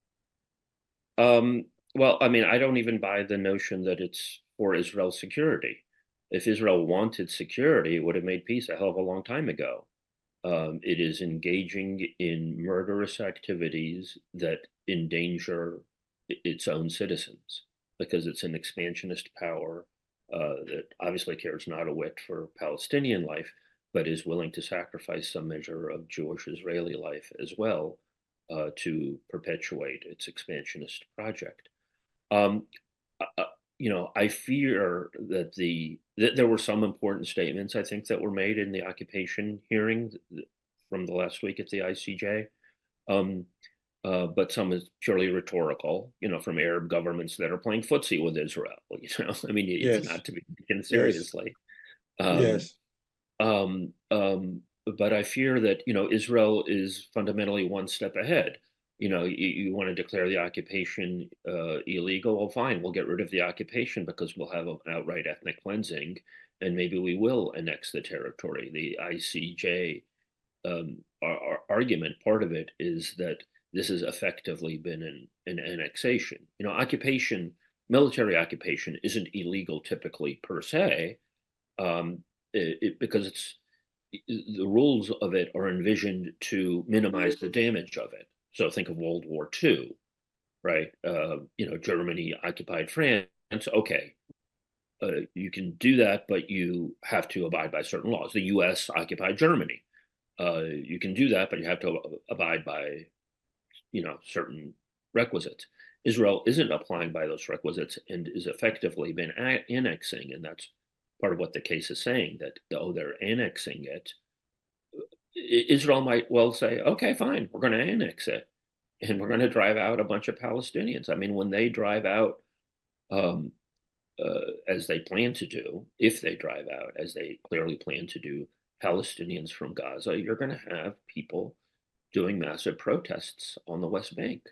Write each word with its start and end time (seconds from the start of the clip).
Um, 1.18 1.64
well, 1.94 2.16
I 2.20 2.28
mean, 2.28 2.44
I 2.44 2.58
don't 2.58 2.78
even 2.78 2.98
buy 2.98 3.22
the 3.24 3.36
notion 3.36 3.84
that 3.84 4.00
it's 4.00 4.40
for 4.56 4.74
Israel's 4.74 5.20
security 5.20 5.84
if 6.30 6.46
Israel 6.46 6.84
wanted 6.84 7.30
security, 7.30 7.96
it 7.96 8.04
would 8.04 8.14
have 8.14 8.24
made 8.24 8.44
peace 8.44 8.68
a 8.68 8.76
hell 8.76 8.90
of 8.90 8.96
a 8.96 9.02
long 9.02 9.22
time 9.22 9.48
ago. 9.48 9.86
Um, 10.44 10.80
it 10.82 11.00
is 11.00 11.20
engaging 11.20 12.06
in 12.18 12.64
murderous 12.64 13.20
activities 13.20 14.16
that 14.34 14.60
endanger 14.88 15.80
its 16.28 16.68
own 16.68 16.88
citizens 16.88 17.64
because 17.98 18.26
it's 18.26 18.44
an 18.44 18.54
expansionist 18.54 19.28
power 19.36 19.86
uh, 20.32 20.62
that 20.66 20.84
obviously 21.00 21.34
cares 21.34 21.66
not 21.66 21.88
a 21.88 21.92
whit 21.92 22.18
for 22.26 22.50
Palestinian 22.58 23.24
life, 23.24 23.50
but 23.92 24.06
is 24.06 24.26
willing 24.26 24.52
to 24.52 24.62
sacrifice 24.62 25.32
some 25.32 25.48
measure 25.48 25.88
of 25.88 26.08
Jewish 26.08 26.46
Israeli 26.46 26.94
life 26.94 27.32
as 27.40 27.54
well 27.58 27.98
uh, 28.50 28.70
to 28.76 29.18
perpetuate 29.30 30.04
its 30.06 30.28
expansionist 30.28 31.04
project. 31.16 31.68
Um, 32.30 32.66
you 33.78 33.90
know, 33.90 34.10
I 34.16 34.28
fear 34.28 35.10
that 35.28 35.54
the 35.54 35.98
that 36.16 36.36
there 36.36 36.48
were 36.48 36.58
some 36.58 36.82
important 36.82 37.28
statements 37.28 37.76
I 37.76 37.82
think 37.82 38.06
that 38.06 38.20
were 38.20 38.30
made 38.30 38.58
in 38.58 38.72
the 38.72 38.84
occupation 38.84 39.60
hearing 39.68 40.12
from 40.90 41.06
the 41.06 41.14
last 41.14 41.42
week 41.42 41.60
at 41.60 41.68
the 41.68 41.78
ICJ. 41.78 42.46
Um, 43.08 43.46
uh, 44.04 44.26
but 44.26 44.52
some 44.52 44.72
is 44.72 44.90
purely 45.02 45.28
rhetorical, 45.28 46.12
you 46.20 46.28
know, 46.28 46.40
from 46.40 46.58
Arab 46.58 46.88
governments 46.88 47.36
that 47.36 47.50
are 47.50 47.58
playing 47.58 47.82
footsie 47.82 48.22
with 48.22 48.36
Israel. 48.36 48.74
You 49.00 49.24
know, 49.24 49.34
I 49.48 49.52
mean, 49.52 49.68
it's 49.68 49.84
yes. 49.84 50.04
not 50.04 50.24
to 50.24 50.32
be 50.32 50.44
taken 50.58 50.82
seriously. 50.82 51.54
Yes. 52.18 52.28
Um, 52.28 52.42
yes. 52.42 52.74
Um, 53.40 53.92
um, 54.10 54.62
but 54.96 55.12
I 55.12 55.22
fear 55.22 55.60
that 55.60 55.82
you 55.86 55.94
know 55.94 56.10
Israel 56.10 56.64
is 56.66 57.08
fundamentally 57.12 57.64
one 57.64 57.86
step 57.86 58.16
ahead. 58.16 58.56
You 58.98 59.08
know, 59.08 59.24
you, 59.24 59.46
you 59.46 59.74
want 59.76 59.88
to 59.88 59.94
declare 59.94 60.28
the 60.28 60.38
occupation 60.38 61.30
uh, 61.48 61.78
illegal. 61.86 62.36
Well, 62.36 62.48
fine, 62.48 62.82
we'll 62.82 62.92
get 62.92 63.06
rid 63.06 63.20
of 63.20 63.30
the 63.30 63.42
occupation 63.42 64.04
because 64.04 64.36
we'll 64.36 64.50
have 64.50 64.66
an 64.66 64.78
outright 64.90 65.26
ethnic 65.26 65.62
cleansing, 65.62 66.18
and 66.60 66.74
maybe 66.74 66.98
we 66.98 67.16
will 67.16 67.52
annex 67.56 67.92
the 67.92 68.00
territory. 68.00 68.70
The 68.72 68.98
ICJ 69.00 70.02
um, 70.64 70.98
our, 71.22 71.38
our 71.38 71.58
argument, 71.68 72.16
part 72.22 72.42
of 72.42 72.52
it 72.52 72.70
is 72.78 73.14
that 73.18 73.38
this 73.72 73.88
has 73.88 74.02
effectively 74.02 74.78
been 74.78 75.02
an, 75.02 75.28
an 75.46 75.58
annexation. 75.58 76.38
You 76.58 76.66
know, 76.66 76.72
occupation, 76.72 77.52
military 77.88 78.36
occupation 78.36 78.98
isn't 79.02 79.28
illegal 79.34 79.80
typically 79.80 80.40
per 80.42 80.62
se, 80.62 81.18
um, 81.78 82.22
it, 82.52 82.78
it, 82.80 83.00
because 83.00 83.26
it's 83.26 83.56
the 84.26 84.64
rules 84.64 85.10
of 85.20 85.34
it 85.34 85.52
are 85.54 85.68
envisioned 85.68 86.32
to 86.40 86.84
minimize 86.88 87.36
the 87.36 87.48
damage 87.48 87.98
of 87.98 88.12
it. 88.14 88.26
So 88.58 88.68
think 88.68 88.88
of 88.88 88.96
World 88.96 89.24
War 89.24 89.48
II, 89.62 89.94
right? 90.64 90.88
Uh, 91.06 91.36
you 91.58 91.70
know, 91.70 91.78
Germany 91.78 92.34
occupied 92.42 92.90
France. 92.90 93.28
Okay, 93.72 94.14
uh, 95.00 95.20
you 95.34 95.52
can 95.52 95.76
do 95.78 95.98
that, 95.98 96.24
but 96.28 96.50
you 96.50 96.96
have 97.04 97.28
to 97.28 97.46
abide 97.46 97.70
by 97.70 97.82
certain 97.82 98.10
laws. 98.10 98.32
The 98.32 98.50
U.S. 98.54 98.90
occupied 98.90 99.38
Germany. 99.38 99.84
Uh, 100.40 100.62
you 100.64 100.98
can 100.98 101.14
do 101.14 101.28
that, 101.28 101.50
but 101.50 101.60
you 101.60 101.66
have 101.66 101.78
to 101.82 102.00
abide 102.28 102.64
by 102.64 103.06
you 103.92 104.02
know 104.02 104.18
certain 104.24 104.74
requisites. 105.14 105.66
Israel 106.04 106.42
isn't 106.44 106.72
applying 106.72 107.12
by 107.12 107.28
those 107.28 107.48
requisites 107.48 107.96
and 108.08 108.26
is 108.26 108.48
effectively 108.48 109.12
been 109.12 109.30
annexing, 109.68 110.32
and 110.32 110.44
that's 110.44 110.68
part 111.20 111.32
of 111.32 111.38
what 111.38 111.52
the 111.52 111.60
case 111.60 111.92
is 111.92 112.02
saying 112.02 112.38
that 112.40 112.58
though 112.72 112.92
they're 112.92 113.22
annexing 113.22 113.84
it, 113.84 114.14
Israel 115.46 116.00
might 116.00 116.30
well 116.30 116.52
say, 116.52 116.80
okay, 116.80 117.14
fine, 117.14 117.48
we're 117.52 117.60
going 117.60 117.72
to 117.72 117.78
annex 117.78 118.28
it, 118.28 118.48
and 119.02 119.20
we're 119.20 119.28
going 119.28 119.40
to 119.40 119.48
drive 119.48 119.76
out 119.76 120.00
a 120.00 120.04
bunch 120.04 120.28
of 120.28 120.38
Palestinians. 120.38 121.08
I 121.10 121.14
mean, 121.14 121.34
when 121.34 121.50
they 121.50 121.68
drive 121.68 122.04
out, 122.04 122.38
um, 123.10 123.52
uh, 124.22 124.52
as 124.66 124.86
they 124.86 124.98
plan 124.98 125.32
to 125.34 125.46
do, 125.46 125.86
if 125.98 126.20
they 126.20 126.34
drive 126.34 126.66
out, 126.68 126.92
as 126.96 127.14
they 127.14 127.38
clearly 127.44 127.76
plan 127.76 128.06
to 128.08 128.18
do, 128.18 128.48
Palestinians 128.82 129.50
from 129.50 129.74
Gaza, 129.74 130.16
you're 130.18 130.36
going 130.36 130.50
to 130.50 130.74
have 130.74 130.94
people 131.06 131.54
doing 132.12 132.38
massive 132.38 132.78
protests 132.78 133.58
on 133.66 133.80
the 133.80 133.86
West 133.86 134.16
Bank. 134.16 134.42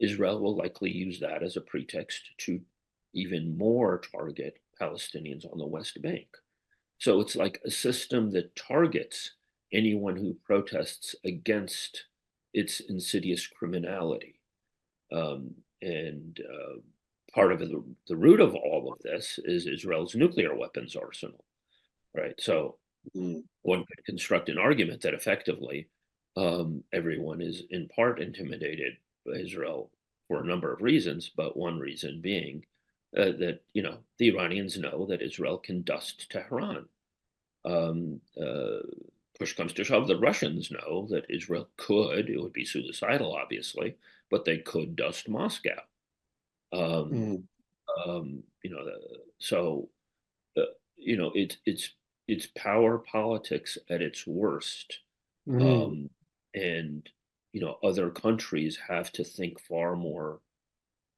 Israel 0.00 0.40
will 0.40 0.56
likely 0.56 0.90
use 0.90 1.18
that 1.20 1.42
as 1.42 1.56
a 1.56 1.60
pretext 1.60 2.20
to 2.38 2.60
even 3.14 3.56
more 3.56 4.00
target 4.12 4.58
Palestinians 4.80 5.50
on 5.50 5.58
the 5.58 5.66
West 5.66 6.00
Bank. 6.02 6.26
So 6.98 7.20
it's 7.20 7.36
like 7.36 7.60
a 7.64 7.70
system 7.70 8.30
that 8.32 8.54
targets 8.56 9.32
anyone 9.72 10.16
who 10.16 10.36
protests 10.44 11.14
against 11.24 12.04
its 12.54 12.80
insidious 12.80 13.46
criminality. 13.46 14.40
Um, 15.12 15.54
and 15.82 16.38
uh, 16.40 16.80
part 17.32 17.52
of 17.52 17.60
the, 17.60 17.84
the 18.08 18.16
root 18.16 18.40
of 18.40 18.54
all 18.54 18.92
of 18.92 18.98
this 19.02 19.38
is 19.44 19.66
Israel's 19.66 20.14
nuclear 20.14 20.54
weapons 20.54 20.96
arsenal, 20.96 21.44
right? 22.14 22.34
So 22.38 22.76
mm. 23.16 23.42
one 23.62 23.80
could 23.80 24.04
construct 24.04 24.48
an 24.48 24.58
argument 24.58 25.02
that 25.02 25.14
effectively 25.14 25.88
um, 26.36 26.82
everyone 26.92 27.40
is 27.40 27.62
in 27.70 27.88
part 27.88 28.20
intimidated 28.20 28.96
by 29.26 29.32
Israel 29.38 29.90
for 30.26 30.40
a 30.40 30.46
number 30.46 30.72
of 30.72 30.82
reasons, 30.82 31.30
but 31.36 31.56
one 31.56 31.78
reason 31.78 32.20
being 32.20 32.64
uh, 33.16 33.32
that 33.38 33.60
you 33.72 33.82
know 33.82 33.98
the 34.18 34.28
Iranians 34.28 34.78
know 34.78 35.06
that 35.06 35.22
Israel 35.22 35.58
can 35.58 35.82
dust 35.82 36.30
Tehran. 36.30 36.84
Um, 37.64 38.20
uh, 38.40 38.80
push 39.38 39.54
comes 39.54 39.72
to 39.74 39.84
shove, 39.84 40.08
the 40.08 40.18
Russians 40.18 40.70
know 40.70 41.06
that 41.10 41.30
Israel 41.30 41.68
could. 41.76 42.28
It 42.28 42.40
would 42.40 42.52
be 42.52 42.64
suicidal, 42.64 43.34
obviously, 43.34 43.96
but 44.30 44.44
they 44.44 44.58
could 44.58 44.96
dust 44.96 45.28
Moscow. 45.28 45.80
Um, 46.72 46.80
mm. 46.80 47.42
um, 48.06 48.42
you 48.62 48.70
know, 48.70 48.84
so 49.38 49.88
uh, 50.56 50.62
you 50.96 51.16
know 51.16 51.32
it's 51.34 51.56
it's 51.64 51.90
it's 52.26 52.46
power 52.56 52.98
politics 52.98 53.78
at 53.90 54.02
its 54.02 54.26
worst. 54.26 55.00
Mm 55.48 56.08
and 56.54 57.08
you 57.52 57.60
know 57.60 57.78
other 57.82 58.10
countries 58.10 58.78
have 58.88 59.12
to 59.12 59.24
think 59.24 59.60
far 59.60 59.96
more 59.96 60.40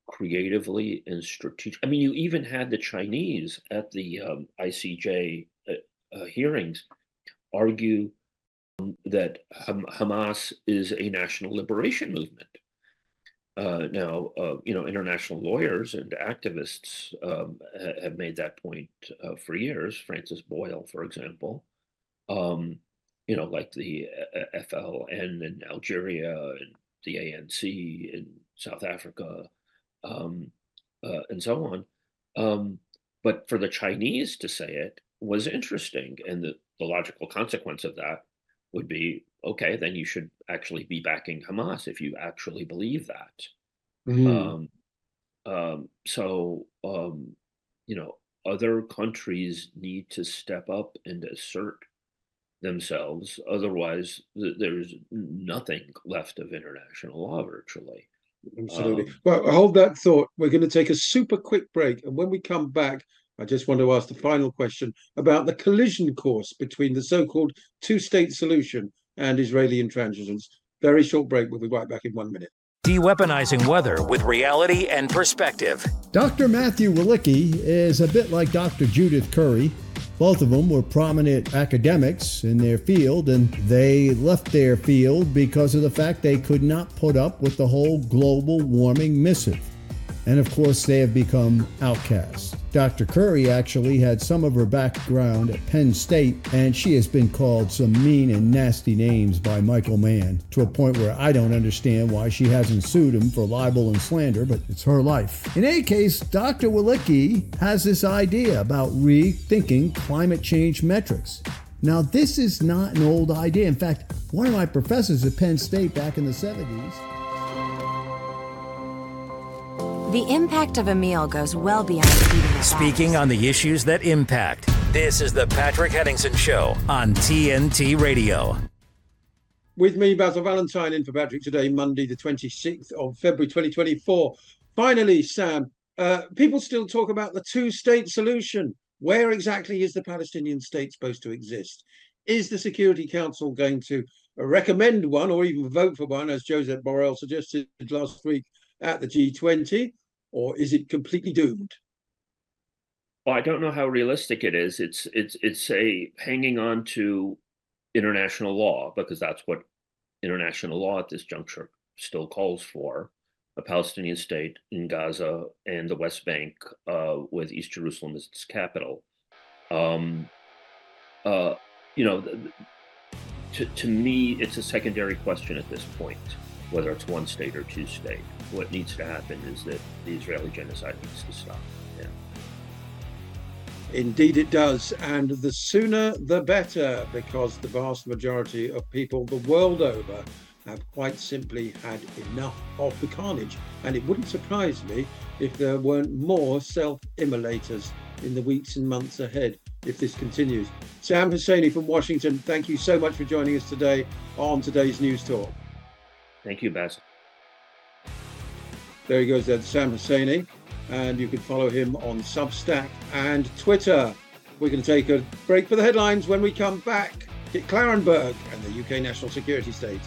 creatively 0.09 1.03
and 1.07 1.23
strategic. 1.23 1.79
I 1.85 1.87
mean, 1.87 2.01
you 2.01 2.13
even 2.13 2.45
had 2.45 2.71
the 2.71 2.79
Chinese 2.79 3.61
at 3.71 3.91
the 3.93 4.21
um, 4.21 4.49
ICJ 4.61 5.47
uh, 5.69 6.17
uh, 6.17 6.25
hearings 6.25 6.85
argue 7.55 8.11
um, 8.79 8.97
that 9.07 9.41
Ham- 9.67 9.87
Hamas 9.91 10.53
is 10.67 10.93
a 10.93 11.09
national 11.09 11.55
liberation 11.55 12.13
movement. 12.13 12.49
Uh, 13.57 13.89
now, 13.93 14.31
uh, 14.39 14.57
you 14.65 14.73
know, 14.73 14.87
international 14.87 15.41
lawyers 15.41 15.95
and 15.95 16.13
activists 16.13 17.13
um, 17.23 17.61
ha- 17.79 18.01
have 18.03 18.17
made 18.17 18.37
that 18.37 18.61
point 18.63 18.89
uh, 19.23 19.35
for 19.37 19.55
years. 19.55 19.99
Francis 19.99 20.41
Boyle, 20.41 20.87
for 20.91 21.05
example. 21.05 21.65
Um, 22.29 22.79
you 23.27 23.37
know, 23.37 23.45
like 23.45 23.73
the 23.73 24.09
uh, 24.35 24.59
FLN 24.59 25.45
in 25.45 25.61
Algeria 25.69 26.37
and 26.61 26.75
the 27.05 27.17
ANC 27.17 27.63
in 27.63 28.27
South 28.57 28.83
Africa, 28.83 29.49
um, 30.05 30.51
uh, 31.05 31.21
and 31.29 31.43
so 31.43 31.65
on. 31.67 31.85
Um, 32.37 32.79
but 33.23 33.49
for 33.49 33.59
the 33.59 33.69
Chinese 33.69 34.37
to 34.39 34.49
say 34.49 34.69
it 34.69 35.01
was 35.21 35.47
interesting, 35.47 36.19
and 36.27 36.43
the, 36.43 36.55
the 36.79 36.87
logical 36.87 37.27
consequence 37.27 37.85
of 37.85 37.97
that 37.97 38.25
would 38.73 38.89
be 38.89 39.25
okay, 39.45 39.77
then 39.77 39.95
you 39.95 40.05
should 40.05 40.31
actually 40.49 40.85
be 40.85 41.01
backing 41.01 41.43
Hamas 41.43 41.89
if 41.89 42.01
you 42.01 42.17
actually 42.21 42.65
believe 42.65 43.07
that. 43.07 43.43
Mm-hmm. 44.09 44.27
Um, 44.27 44.69
um, 45.47 45.89
so, 46.07 46.67
um, 46.85 47.35
you 47.87 47.97
know, 47.97 48.17
other 48.47 48.83
countries 48.83 49.71
need 49.75 50.09
to 50.11 50.25
step 50.25 50.69
up 50.69 50.97
and 51.07 51.25
assert 51.25 51.79
themselves. 52.63 53.41
Otherwise, 53.49 54.21
th- 54.37 54.57
there's 54.59 54.95
nothing 55.11 55.83
left 56.05 56.39
of 56.39 56.53
international 56.53 57.23
law 57.23 57.43
virtually. 57.43 58.07
Absolutely. 58.59 59.05
Um, 59.05 59.15
well, 59.25 59.51
hold 59.51 59.75
that 59.75 59.99
thought. 59.99 60.29
We're 60.39 60.49
going 60.49 60.61
to 60.63 60.69
take 60.69 60.91
a 60.91 60.95
super 60.95 61.37
quick 61.37 61.73
break. 61.73 62.05
And 62.05 62.17
when 62.17 62.31
we 62.31 62.39
come 62.39 62.71
back, 62.71 63.05
I 63.41 63.47
just 63.47 63.69
want 63.69 63.81
to 63.81 63.95
ask 63.95 64.07
the 64.07 64.15
final 64.15 64.53
question 64.53 64.93
about 65.17 65.47
the 65.47 65.55
collision 65.55 66.15
course 66.15 66.53
between 66.53 66.93
the 66.93 67.03
so 67.03 67.25
called 67.25 67.53
two 67.81 67.99
state 67.99 68.35
solution 68.35 68.93
and 69.17 69.41
Israeli 69.41 69.83
intransigence. 69.83 70.45
Very 70.83 71.03
short 71.03 71.29
break. 71.29 71.51
We'll 71.51 71.59
be 71.59 71.69
right 71.69 71.89
back 71.89 72.03
in 72.05 72.13
one 72.13 72.31
minute. 72.31 72.51
De-weaponizing 72.83 73.67
weather 73.67 74.03
with 74.03 74.23
reality 74.25 74.89
and 74.89 75.09
perspective. 75.09 75.87
Dr. 76.13 76.49
Matthew 76.49 76.93
Wielicki 76.93 77.55
is 77.65 78.03
a 78.03 78.09
bit 78.09 78.31
like 78.31 78.53
Dr. 78.53 78.85
Judith 78.87 79.31
Curry. 79.31 79.71
Both 80.19 80.43
of 80.43 80.51
them 80.51 80.69
were 80.69 80.83
prominent 80.83 81.55
academics 81.55 82.45
in 82.45 82.59
their 82.59 82.77
field, 82.77 83.31
and 83.31 83.51
they 83.69 84.11
left 84.15 84.53
their 84.53 84.77
field 84.77 85.33
because 85.33 85.75
of 85.75 85.81
the 85.81 85.91
fact 85.91 86.21
they 86.21 86.37
could 86.37 86.63
not 86.63 86.95
put 86.97 87.17
up 87.17 87.41
with 87.41 87.57
the 87.57 87.67
whole 87.67 88.03
global 88.05 88.61
warming 88.61 89.23
missive. 89.23 89.61
And 90.27 90.39
of 90.39 90.51
course, 90.55 90.85
they 90.85 90.99
have 90.99 91.15
become 91.15 91.67
outcasts. 91.81 92.55
Dr. 92.73 93.05
Curry 93.05 93.51
actually 93.51 93.99
had 93.99 94.23
some 94.23 94.45
of 94.45 94.55
her 94.55 94.65
background 94.65 95.51
at 95.51 95.67
Penn 95.67 95.93
State, 95.93 96.37
and 96.55 96.75
she 96.75 96.95
has 96.95 97.09
been 97.09 97.29
called 97.29 97.73
some 97.73 97.93
mean 97.93 98.31
and 98.31 98.51
nasty 98.51 98.95
names 98.95 99.41
by 99.41 99.61
Michael 99.61 99.97
Mann 99.97 100.41
to 100.53 100.63
a 100.63 100.67
point 100.67 100.97
where 100.99 101.17
I 101.19 101.33
don't 101.33 101.53
understand 101.53 102.11
why 102.11 102.29
she 102.29 102.45
hasn't 102.45 102.85
sued 102.85 103.15
him 103.15 103.31
for 103.31 103.45
libel 103.45 103.89
and 103.89 104.01
slander, 104.01 104.45
but 104.45 104.61
it's 104.69 104.85
her 104.85 105.03
life. 105.03 105.57
In 105.57 105.65
any 105.65 105.83
case, 105.83 106.21
Dr. 106.21 106.69
Wielicki 106.69 107.53
has 107.57 107.83
this 107.83 108.05
idea 108.05 108.61
about 108.61 108.91
rethinking 108.91 109.95
climate 109.95 110.43
change 110.43 110.85
metrics. 110.85 111.43
Now, 111.83 112.03
this 112.03 112.39
is 112.39 112.63
not 112.63 112.97
an 112.97 113.03
old 113.03 113.31
idea. 113.31 113.67
In 113.67 113.75
fact, 113.75 114.13
one 114.31 114.47
of 114.47 114.53
my 114.53 114.67
professors 114.67 115.25
at 115.25 115.37
Penn 115.37 115.59
State 115.59 115.95
back 115.95 116.19
in 116.19 116.25
the 116.25 116.31
70s 116.31 117.10
the 120.11 120.29
impact 120.29 120.77
of 120.77 120.89
a 120.89 120.95
meal 120.95 121.29
goes 121.29 121.55
well 121.55 121.85
beyond 121.85 122.09
eating 122.09 122.63
Speaking 122.63 123.17
on 123.17 123.29
the 123.29 123.49
issues 123.49 123.85
that 123.85 124.03
impact. 124.03 124.69
This 124.93 125.21
is 125.21 125.33
the 125.33 125.47
Patrick 125.47 125.93
Henningsen 125.93 126.35
Show 126.35 126.77
on 126.89 127.15
TNT 127.15 127.99
Radio. 127.99 128.57
With 129.77 129.97
me, 129.97 130.15
Basil 130.15 130.43
Valentine, 130.43 130.93
in 130.95 131.05
for 131.05 131.13
Patrick 131.13 131.43
today, 131.43 131.69
Monday, 131.69 132.07
the 132.07 132.17
26th 132.17 132.91
of 132.93 133.17
February 133.19 133.47
2024. 133.47 134.35
Finally, 134.75 135.23
Sam, 135.23 135.71
uh, 135.97 136.23
people 136.35 136.61
still 136.61 136.87
talk 136.87 137.09
about 137.09 137.33
the 137.33 137.45
two 137.49 137.71
state 137.71 138.09
solution. 138.09 138.75
Where 138.99 139.31
exactly 139.31 139.83
is 139.83 139.93
the 139.93 140.03
Palestinian 140.03 140.61
state 140.61 140.93
supposed 140.93 141.23
to 141.23 141.31
exist? 141.31 141.85
Is 142.27 142.51
the 142.51 142.59
Security 142.59 143.07
Council 143.07 143.53
going 143.53 143.81
to 143.83 144.05
recommend 144.37 145.07
one 145.07 145.31
or 145.31 145.45
even 145.45 145.71
vote 145.71 145.97
for 145.97 146.07
one, 146.07 146.31
as 146.31 146.45
Josep 146.45 146.83
Borrell 146.83 147.17
suggested 147.17 147.69
last 147.91 148.25
week 148.25 148.45
at 148.81 149.01
the 149.01 149.07
G20, 149.07 149.93
or 150.33 150.57
is 150.59 150.73
it 150.73 150.89
completely 150.89 151.33
doomed? 151.33 151.75
Well, 153.27 153.37
I 153.37 153.41
don't 153.41 153.61
know 153.61 153.71
how 153.71 153.87
realistic 153.87 154.45
it 154.45 154.55
is. 154.55 154.81
It's 154.81 155.07
it's 155.13 155.37
it's 155.43 155.71
a 155.71 156.11
hanging 156.19 156.59
on 156.59 156.85
to 156.97 157.37
international 157.95 158.57
law 158.57 158.93
because 158.97 159.19
that's 159.19 159.43
what 159.47 159.63
international 160.23 160.81
law 160.81 160.99
at 161.01 161.09
this 161.09 161.25
juncture 161.25 161.71
still 161.97 162.27
calls 162.27 162.63
for 162.63 163.11
a 163.57 163.63
Palestinian 163.63 164.17
state 164.17 164.59
in 164.71 164.89
Gaza 164.89 165.45
and 165.67 165.89
the 165.89 165.97
West 165.97 166.25
Bank 166.25 166.55
uh, 166.87 167.19
with 167.31 167.53
East 167.53 167.73
Jerusalem 167.73 168.17
as 168.17 168.27
its 168.27 168.45
capital. 168.45 169.03
Um, 169.71 170.29
uh, 171.25 171.55
you 171.97 172.05
know, 172.05 172.23
to, 173.53 173.65
to 173.67 173.89
me, 173.89 174.33
it's 174.41 174.57
a 174.57 174.63
secondary 174.63 175.17
question 175.17 175.57
at 175.57 175.69
this 175.69 175.85
point, 175.99 176.19
whether 176.71 176.91
it's 176.91 177.07
one 177.07 177.27
state 177.27 177.57
or 177.57 177.63
two 177.65 177.87
state. 177.87 178.21
What 178.53 178.71
needs 178.71 178.97
to 178.97 179.05
happen 179.05 179.41
is 179.53 179.65
that 179.65 179.81
the 180.05 180.17
Israeli 180.17 180.51
genocide 180.51 180.97
needs 181.03 181.23
to 181.25 181.33
stop. 181.33 181.59
Yeah. 181.99 182.07
Indeed, 183.93 184.37
it 184.37 184.51
does. 184.51 184.93
And 185.01 185.31
the 185.31 185.53
sooner 185.53 186.13
the 186.19 186.41
better, 186.41 187.07
because 187.13 187.59
the 187.59 187.69
vast 187.69 188.07
majority 188.07 188.71
of 188.71 188.89
people 188.91 189.25
the 189.25 189.37
world 189.37 189.83
over 189.83 190.25
have 190.67 190.89
quite 190.93 191.19
simply 191.19 191.71
had 191.83 192.01
enough 192.33 192.55
of 192.79 192.99
the 193.01 193.07
carnage. 193.09 193.57
And 193.85 193.97
it 193.97 194.05
wouldn't 194.07 194.29
surprise 194.29 194.85
me 194.85 195.07
if 195.39 195.57
there 195.57 195.79
weren't 195.79 196.13
more 196.13 196.61
self 196.61 197.01
immolators 197.17 197.93
in 198.23 198.35
the 198.35 198.43
weeks 198.43 198.77
and 198.77 198.89
months 198.89 199.21
ahead 199.21 199.59
if 199.87 199.99
this 199.99 200.15
continues. 200.15 200.69
Sam 201.01 201.31
Husseini 201.31 201.73
from 201.73 201.87
Washington, 201.87 202.39
thank 202.39 202.69
you 202.69 202.77
so 202.77 202.99
much 202.99 203.15
for 203.15 203.25
joining 203.25 203.57
us 203.57 203.69
today 203.69 204.07
on 204.37 204.61
today's 204.61 205.01
News 205.01 205.25
Talk. 205.25 205.51
Thank 206.45 206.63
you, 206.63 206.71
Baz. 206.71 206.99
There 209.07 209.21
he 209.21 209.27
goes, 209.27 209.47
then, 209.47 209.63
Sam 209.63 209.93
Husseini. 209.93 210.47
And 210.91 211.21
you 211.21 211.29
can 211.29 211.39
follow 211.39 211.71
him 211.71 211.97
on 211.97 212.21
Substack 212.21 212.89
and 213.13 213.51
Twitter. 213.59 214.15
We're 214.59 214.71
going 214.71 214.83
to 214.83 214.87
take 214.87 215.09
a 215.09 215.25
break 215.47 215.69
for 215.69 215.77
the 215.77 215.83
headlines 215.83 216.27
when 216.27 216.43
we 216.43 216.53
come 216.53 216.81
back. 216.81 217.27
Kit 217.53 217.67
Klarenberg 217.67 218.35
and 218.53 218.63
the 218.63 218.81
UK 218.81 219.03
National 219.03 219.31
Security 219.31 219.73
State. 219.73 220.01